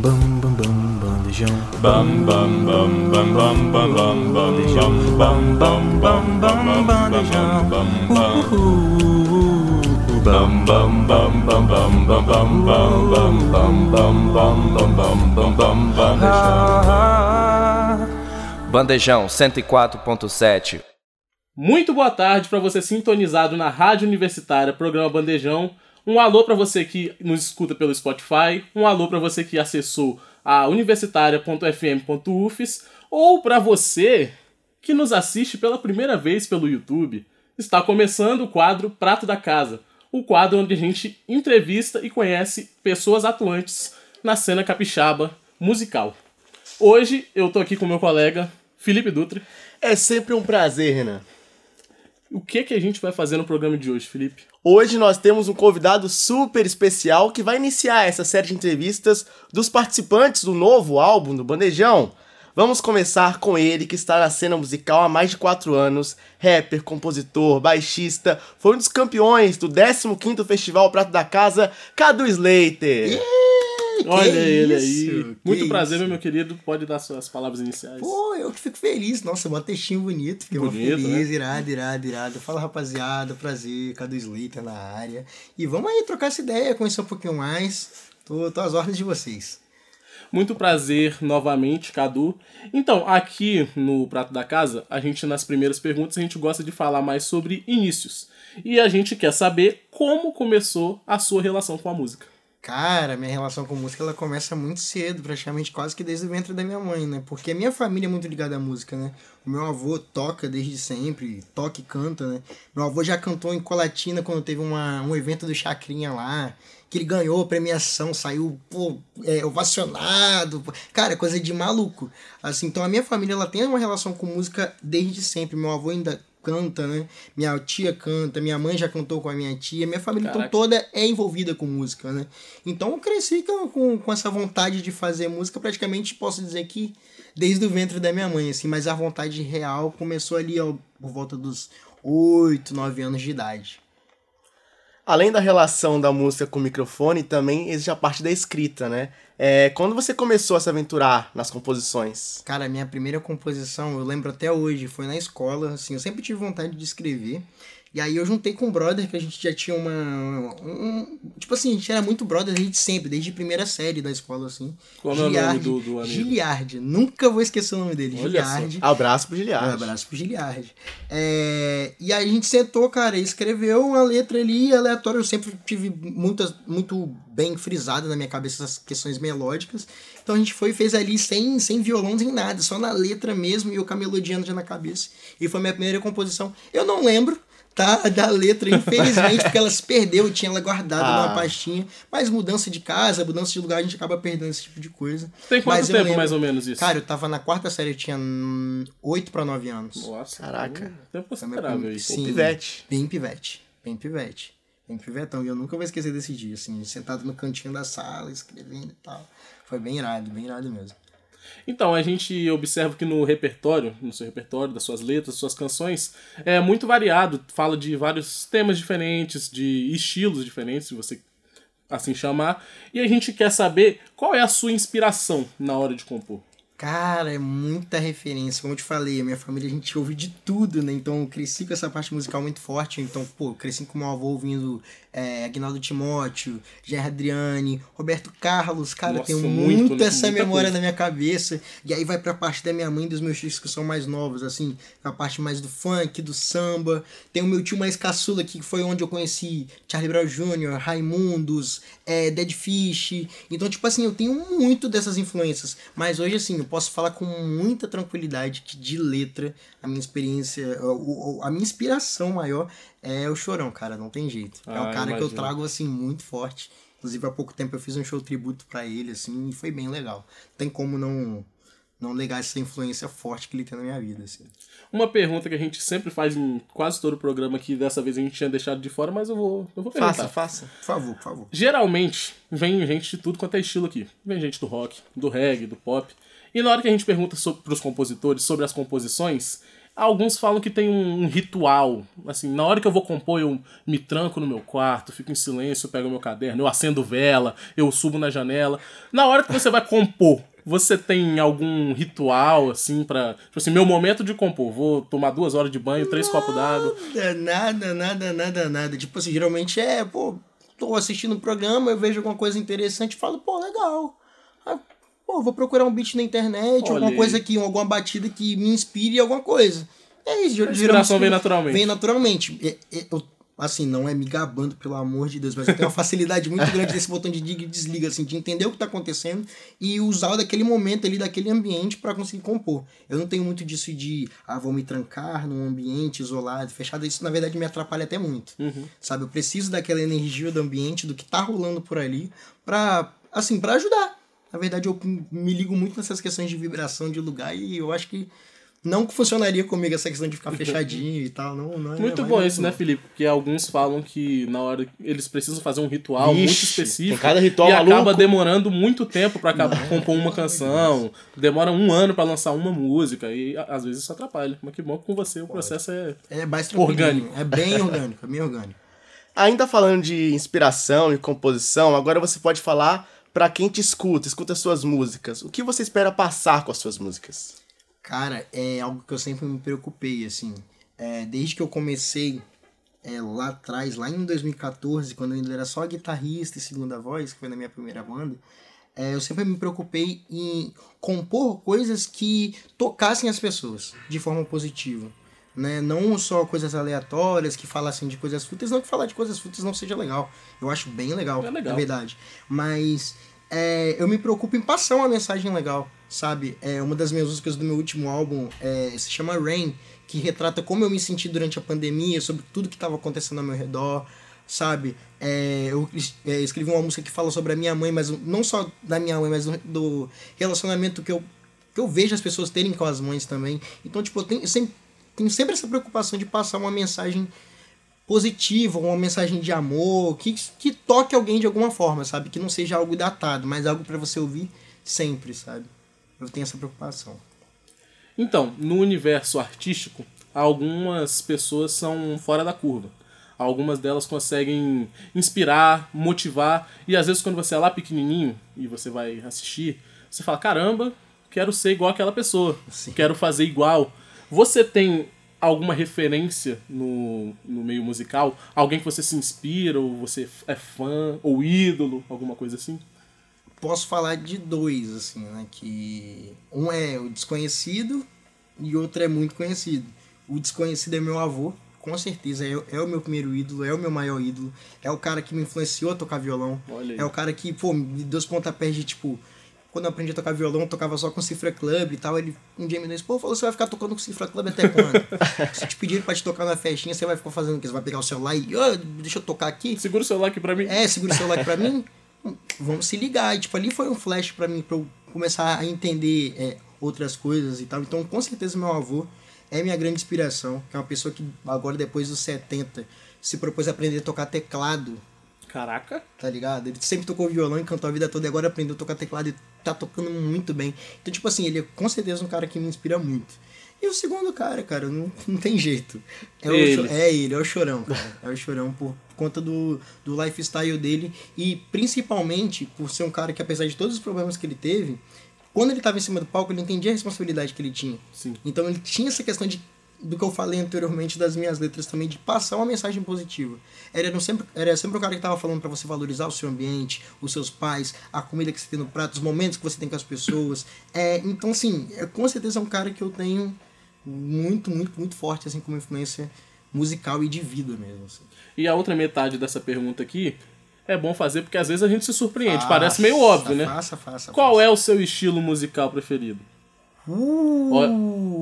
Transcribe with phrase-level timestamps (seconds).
[0.00, 1.56] Bam bam bam bandejão.
[1.82, 4.92] Bam bam bam bam bam bam bam bandejão.
[5.18, 7.68] Bam bam bam bam bandejão.
[7.68, 7.88] Bam
[10.64, 11.66] bam bam bam bam bam
[12.06, 16.28] bam bam bam bam bam bam bam bam bam bam bandejão.
[18.70, 20.80] Bandejão 104.7.
[21.56, 25.74] Muito boa tarde para você sintonizado na Rádio Universitária, programa Bandejão.
[26.06, 30.20] Um alô para você que nos escuta pelo Spotify, um alô para você que acessou
[30.44, 34.32] a universitaria.fm.ufs ou para você
[34.80, 37.26] que nos assiste pela primeira vez pelo YouTube.
[37.58, 39.80] Está começando o quadro Prato da Casa,
[40.10, 46.16] o quadro onde a gente entrevista e conhece pessoas atuantes na cena capixaba musical.
[46.80, 49.42] Hoje eu tô aqui com meu colega Felipe Dutra.
[49.80, 51.20] É sempre um prazer, Renan.
[52.30, 54.44] O que que a gente vai fazer no programa de hoje, Felipe?
[54.70, 59.70] Hoje nós temos um convidado super especial que vai iniciar essa série de entrevistas dos
[59.70, 62.12] participantes do novo álbum do Bandejão.
[62.54, 66.82] Vamos começar com ele, que está na cena musical há mais de 4 anos, rapper,
[66.82, 73.18] compositor, baixista, foi um dos campeões do 15º Festival Prato da Casa, Cadu Slater.
[74.06, 75.24] Olha Que ele isso, aí.
[75.24, 76.08] que Muito prazer, isso.
[76.08, 76.58] meu querido.
[76.64, 78.00] Pode dar suas palavras iniciais.
[78.00, 79.22] Pô, eu que fico feliz.
[79.22, 80.44] Nossa, um textinho bonito.
[80.44, 81.34] Fiquei mó Bonito, feliz, né?
[81.34, 82.40] irado, irado, irado.
[82.40, 83.34] Fala, rapaziada.
[83.34, 85.24] Prazer, Cadu Slater na área.
[85.56, 87.90] E vamos aí trocar essa ideia, conhecer um pouquinho mais.
[88.24, 89.60] Tô, tô às ordens de vocês.
[90.30, 92.38] Muito prazer novamente, Cadu.
[92.72, 96.70] Então, aqui no Prato da Casa, a gente, nas primeiras perguntas, a gente gosta de
[96.70, 98.28] falar mais sobre inícios.
[98.62, 102.26] E a gente quer saber como começou a sua relação com a música.
[102.68, 106.52] Cara, minha relação com música ela começa muito cedo, praticamente quase que desde o ventre
[106.52, 107.22] da minha mãe, né?
[107.24, 109.10] Porque a minha família é muito ligada à música, né?
[109.46, 112.42] O meu avô toca desde sempre, toca e canta, né?
[112.76, 116.54] Meu avô já cantou em Colatina quando teve uma, um evento do Chacrinha lá,
[116.90, 120.60] que ele ganhou a premiação, saiu, pô, é, ovacionado.
[120.60, 120.70] pô.
[120.92, 122.12] Cara, coisa de maluco.
[122.42, 125.56] Assim, então a minha família ela tem uma relação com música desde sempre.
[125.56, 127.06] Meu avô ainda canta, né?
[127.36, 130.88] Minha tia canta, minha mãe já cantou com a minha tia, minha família então toda
[130.92, 132.26] é envolvida com música, né?
[132.64, 136.94] Então eu cresci com, com, com essa vontade de fazer música, praticamente posso dizer que
[137.36, 141.10] desde o ventre da minha mãe, assim, mas a vontade real começou ali ó, por
[141.10, 141.70] volta dos
[142.02, 143.80] 8, 9 anos de idade.
[145.08, 149.08] Além da relação da música com o microfone, também existe a parte da escrita, né?
[149.38, 152.42] É, quando você começou a se aventurar nas composições?
[152.44, 156.38] Cara, minha primeira composição, eu lembro até hoje, foi na escola, assim, eu sempre tive
[156.38, 157.40] vontade de escrever.
[157.98, 160.54] E aí eu juntei com um brother que a gente já tinha uma.
[160.62, 164.08] um- tipo assim, a gente era muito brother desde sempre, desde a primeira série da
[164.08, 164.72] escola, assim.
[165.02, 166.06] Qual é o nome do- do amigo?
[166.06, 166.78] Giliardi.
[166.78, 168.16] Nunca vou esquecer o nome dele.
[168.22, 168.50] Olha só.
[168.54, 168.78] Giliardi.
[168.80, 169.72] Abraço pro Giliard.
[169.82, 170.72] abraço pro Giliardi.
[171.10, 175.18] É, e aí a gente sentou, cara, e escreveu uma letra ali aleatória.
[175.18, 179.88] Eu sempre tive muitas, muito bem frisada na minha cabeça essas questões melódicas.
[180.22, 183.34] Então a gente foi e fez ali sem, sem violão, sem nada, só na letra
[183.34, 185.08] mesmo e eu com a melodia já na cabeça.
[185.40, 186.54] E foi minha primeira composição.
[186.72, 187.40] Eu não lembro.
[187.74, 191.22] Tá, da letra, infelizmente, porque ela se perdeu, eu tinha ela guardada Ah.
[191.28, 191.86] numa pastinha.
[192.10, 195.30] Mas mudança de casa, mudança de lugar, a gente acaba perdendo esse tipo de coisa.
[195.48, 196.80] Tem quanto tempo, lembro- mais ou menos, isso?
[196.80, 200.04] Cara, eu tava na quarta série, eu tinha hum, 8 pra 9 anos.
[200.06, 200.92] Nossa, Caraca.
[201.12, 202.00] Tempo considerável aí.
[202.00, 202.24] Sim.
[202.24, 202.84] Pivete.
[202.90, 203.62] Bem pivete.
[203.84, 204.54] Bem pivete.
[204.88, 205.44] Bem pivetão.
[205.44, 208.96] E eu nunca vou esquecer desse dia, assim, sentado no cantinho da sala, escrevendo e
[209.04, 209.24] tal.
[209.66, 210.96] Foi bem irado, bem irado mesmo.
[211.66, 215.54] Então, a gente observa que no repertório, no seu repertório, das suas letras, das suas
[215.54, 216.14] canções,
[216.44, 217.44] é muito variado.
[217.54, 221.20] Fala de vários temas diferentes, de estilos diferentes, se você
[221.90, 222.64] assim chamar.
[222.92, 226.40] E a gente quer saber qual é a sua inspiração na hora de compor.
[226.78, 228.62] Cara, é muita referência.
[228.62, 230.92] Como eu te falei, a minha família a gente ouve de tudo, né?
[230.92, 233.00] Então eu cresci com essa parte musical muito forte.
[233.00, 234.80] Então, pô, cresci com meu avô ouvindo
[235.12, 238.94] é, Agnaldo Timóteo, Gerard Adriane, Roberto Carlos.
[238.94, 240.74] Cara, Nossa, tenho muito, muito, essa memória coisa.
[240.74, 241.60] na minha cabeça.
[241.84, 244.06] E aí vai pra parte da minha mãe e dos meus tios que são mais
[244.06, 247.02] novos, assim, a parte mais do funk, do samba.
[247.32, 251.82] Tem o meu tio mais caçula, que foi onde eu conheci Charlie Brown Jr., Raimundos,
[252.06, 253.26] é, Dead Fish.
[253.50, 255.76] Então, tipo assim, eu tenho muito dessas influências.
[255.96, 260.78] Mas hoje, assim, posso falar com muita tranquilidade que de letra, a minha experiência,
[261.42, 262.70] a minha inspiração maior
[263.02, 264.60] é o Chorão, cara, não tem jeito.
[264.66, 265.30] é Ah, um cara que eu imagino.
[265.30, 266.70] trago, assim, muito forte.
[266.98, 269.88] Inclusive, há pouco tempo eu fiz um show tributo pra ele, assim, e foi bem
[269.88, 270.26] legal.
[270.56, 271.44] Tem como não
[272.00, 274.44] não negar essa influência forte que ele tem na minha vida, assim.
[274.92, 278.16] Uma pergunta que a gente sempre faz em quase todo o programa, que dessa vez
[278.16, 280.14] a gente tinha deixado de fora, mas eu vou, eu vou perguntar.
[280.14, 280.66] Faça, faça.
[280.78, 281.48] Por favor, por favor.
[281.50, 284.06] Geralmente, vem gente de tudo quanto é estilo aqui.
[284.24, 286.14] Vem gente do rock, do reggae, do pop.
[286.54, 289.60] E na hora que a gente pergunta para os compositores sobre as composições,
[289.98, 292.06] Alguns falam que tem um, um ritual.
[292.24, 295.34] Assim, na hora que eu vou compor, eu me tranco no meu quarto, fico em
[295.34, 298.78] silêncio, pego meu caderno, eu acendo vela, eu subo na janela.
[299.10, 303.34] Na hora que você vai compor, você tem algum ritual, assim, pra.
[303.34, 304.70] Tipo assim, meu momento de compor.
[304.70, 306.94] Vou tomar duas horas de banho, três copos d'água.
[307.16, 308.96] Nada, nada, nada, nada, nada.
[308.96, 310.36] Tipo assim, geralmente é, pô,
[310.78, 314.16] tô assistindo um programa, eu vejo alguma coisa interessante e falo, pô, legal.
[314.64, 314.78] Ah,
[315.28, 319.18] pô, vou procurar um beat na internet, alguma coisa aqui, alguma batida que me inspire
[319.20, 319.86] alguma coisa.
[320.24, 321.72] É isso, A inspiração vem naturalmente.
[321.74, 322.58] Vem naturalmente.
[322.62, 323.22] É- é- eu-
[323.58, 326.70] assim, não é me gabando, pelo amor de Deus, mas eu tenho uma facilidade muito
[326.72, 329.46] grande desse botão de liga e desliga, assim, de entender o que tá acontecendo
[329.80, 332.84] e usar daquele momento ali, daquele ambiente pra conseguir compor.
[333.08, 337.04] Eu não tenho muito disso de, ah, vou me trancar num ambiente isolado, fechado.
[337.04, 338.54] Isso, na verdade, me atrapalha até muito.
[339.00, 339.24] Sabe?
[339.24, 342.30] Eu preciso daquela energia do ambiente, do que tá rolando por ali,
[342.64, 344.16] pra, assim, pra ajudar.
[344.52, 344.98] Na verdade, eu
[345.30, 348.28] me ligo muito nessas questões de vibração de lugar e eu acho que
[348.82, 351.54] não que funcionaria comigo essa questão de ficar fechadinho e tal.
[351.56, 352.70] Não, não é Muito bom isso, né.
[352.70, 353.02] Felipe?
[353.08, 357.08] Porque alguns falam que na hora eles precisam fazer um ritual muito Vixe, específico.
[357.16, 357.92] tem cada ritual e maluco.
[357.92, 361.10] acaba demorando muito tempo pra acabar- compor uma canção.
[361.36, 363.30] Demora um ano pra lançar uma música.
[363.32, 364.56] E às vezes isso atrapalha.
[364.62, 366.14] Mas que bom que com você o processo é.
[366.30, 366.72] É mais.
[366.72, 367.32] Orgânico.
[367.36, 368.74] É bem orgânico, é bem orgânico.
[369.34, 374.54] Ainda falando de inspiração e composição, agora você pode falar pra quem te escuta, escuta
[374.54, 375.42] suas músicas.
[375.42, 377.56] O que você espera passar com as suas músicas?
[378.02, 380.54] Cara, é algo que eu sempre me preocupei, assim.
[380.96, 382.42] É, desde que eu comecei
[383.04, 387.32] é, lá atrás, lá em 2014, quando eu ainda era só guitarrista e segunda voz,
[387.32, 388.36] que foi na minha primeira banda,
[388.96, 395.08] é, eu sempre me preocupei em compor coisas que tocassem as pessoas de forma positiva.
[395.58, 395.80] Né?
[395.80, 399.64] Não só coisas aleatórias, que falassem de coisas fúteis, não que falar de coisas fúteis
[399.64, 400.30] não seja legal.
[400.62, 401.72] Eu acho bem legal, É legal.
[401.72, 402.16] na verdade.
[402.48, 403.16] Mas
[403.50, 406.56] é, eu me preocupo em passar uma mensagem legal, sabe?
[406.62, 409.74] É, uma das minhas músicas do meu último álbum é, se chama Rain,
[410.06, 413.44] que retrata como eu me senti durante a pandemia, sobre tudo que estava acontecendo ao
[413.44, 414.06] meu redor,
[414.46, 414.96] sabe?
[415.20, 415.88] É, eu
[416.24, 419.18] é, escrevi uma música que fala sobre a minha mãe, mas não só da minha
[419.18, 421.20] mãe, mas do, do relacionamento que eu,
[421.74, 423.60] que eu vejo as pessoas terem com as mães também.
[423.84, 424.72] Então, tipo, eu tenho, eu sempre,
[425.18, 427.26] tenho sempre essa preocupação de passar uma mensagem
[428.06, 432.30] positiva, uma mensagem de amor, que, que toque alguém de alguma forma, sabe?
[432.30, 434.48] Que não seja algo datado, mas algo para você ouvir
[434.84, 435.66] sempre, sabe?
[436.20, 437.16] Eu tenho essa preocupação.
[438.16, 442.88] Então, no universo artístico, algumas pessoas são fora da curva.
[443.36, 448.88] Algumas delas conseguem inspirar, motivar, e às vezes quando você é lá pequenininho e você
[448.88, 449.80] vai assistir,
[450.10, 450.92] você fala: caramba,
[451.30, 452.58] quero ser igual aquela pessoa,
[452.94, 453.92] quero fazer igual.
[454.30, 455.08] Você tem
[455.40, 458.36] alguma referência no, no meio musical?
[458.54, 462.78] Alguém que você se inspira, ou você é fã, ou ídolo, alguma coisa assim?
[463.60, 465.46] Posso falar de dois, assim, né?
[465.50, 468.06] Que um é o desconhecido
[468.60, 469.86] e outro é muito conhecido.
[470.28, 473.78] O desconhecido é meu avô, com certeza, é, é o meu primeiro ídolo, é o
[473.78, 474.52] meu maior ídolo.
[474.82, 476.60] É o cara que me influenciou a tocar violão.
[476.98, 479.18] É o cara que, pô, me deu os pontapés de, tipo...
[479.70, 482.18] Quando eu aprendi a tocar violão, eu tocava só com Cifra Club e tal.
[482.18, 484.66] Ele um dia me disse, pô, falou, você vai ficar tocando com Cifra Club até
[484.68, 484.92] quando?
[485.54, 487.66] Se te pedirem pra te tocar na festinha, você vai ficar fazendo o quê?
[487.68, 489.78] Você vai pegar o celular e, "Ô, deixa eu tocar aqui?
[489.78, 490.64] Segura o celular aqui pra mim.
[490.64, 491.84] É, segura o celular aqui pra mim.
[492.24, 493.36] Hum, Vamos se ligar.
[493.36, 497.14] E, tipo, ali foi um flash pra mim, pra eu começar a entender é, outras
[497.14, 497.80] coisas e tal.
[497.80, 499.06] Então, com certeza, meu avô
[499.52, 500.60] é minha grande inspiração.
[500.68, 502.84] Que é uma pessoa que, agora, depois dos 70,
[503.22, 504.98] se propôs a aprender a tocar teclado,
[505.48, 506.02] Caraca.
[506.18, 506.68] tá ligado?
[506.68, 509.28] Ele sempre tocou violão e cantou a vida toda e agora aprendeu a tocar teclado
[509.30, 510.74] e tá tocando muito bem.
[511.02, 513.34] Então, tipo assim, ele é com certeza um cara que me inspira muito.
[513.80, 516.02] E o segundo cara, cara, não, não tem jeito.
[516.42, 516.74] É, o Ele.
[516.74, 518.18] Cho- é ele, é o Chorão, cara.
[518.24, 523.32] É o Chorão por conta do, do lifestyle dele e principalmente por ser um cara
[523.32, 524.98] que, apesar de todos os problemas que ele teve,
[525.54, 527.98] quando ele tava em cima do palco, ele entendia a responsabilidade que ele tinha.
[528.12, 528.34] Sim.
[528.44, 529.60] Então ele tinha essa questão de
[530.00, 533.56] do que eu falei anteriormente das minhas letras também, de passar uma mensagem positiva.
[533.92, 537.02] Era sempre, era sempre o cara que tava falando para você valorizar o seu ambiente,
[537.20, 539.88] os seus pais, a comida que você tem no prato, os momentos que você tem
[539.88, 540.66] com as pessoas.
[540.94, 543.54] É, então, assim, é, com certeza é um cara que eu tenho
[544.04, 546.30] muito, muito, muito forte, assim, como influência
[546.72, 548.04] musical e de vida mesmo.
[548.04, 548.22] Assim.
[548.56, 550.36] E a outra metade dessa pergunta aqui
[550.86, 552.56] é bom fazer porque às vezes a gente se surpreende.
[552.56, 553.66] Faça, Parece meio óbvio, né?
[553.66, 554.32] Faça, faça.
[554.32, 556.40] Qual é o seu estilo musical preferido?
[557.08, 557.72] Uh!
[557.72, 557.92] Olha,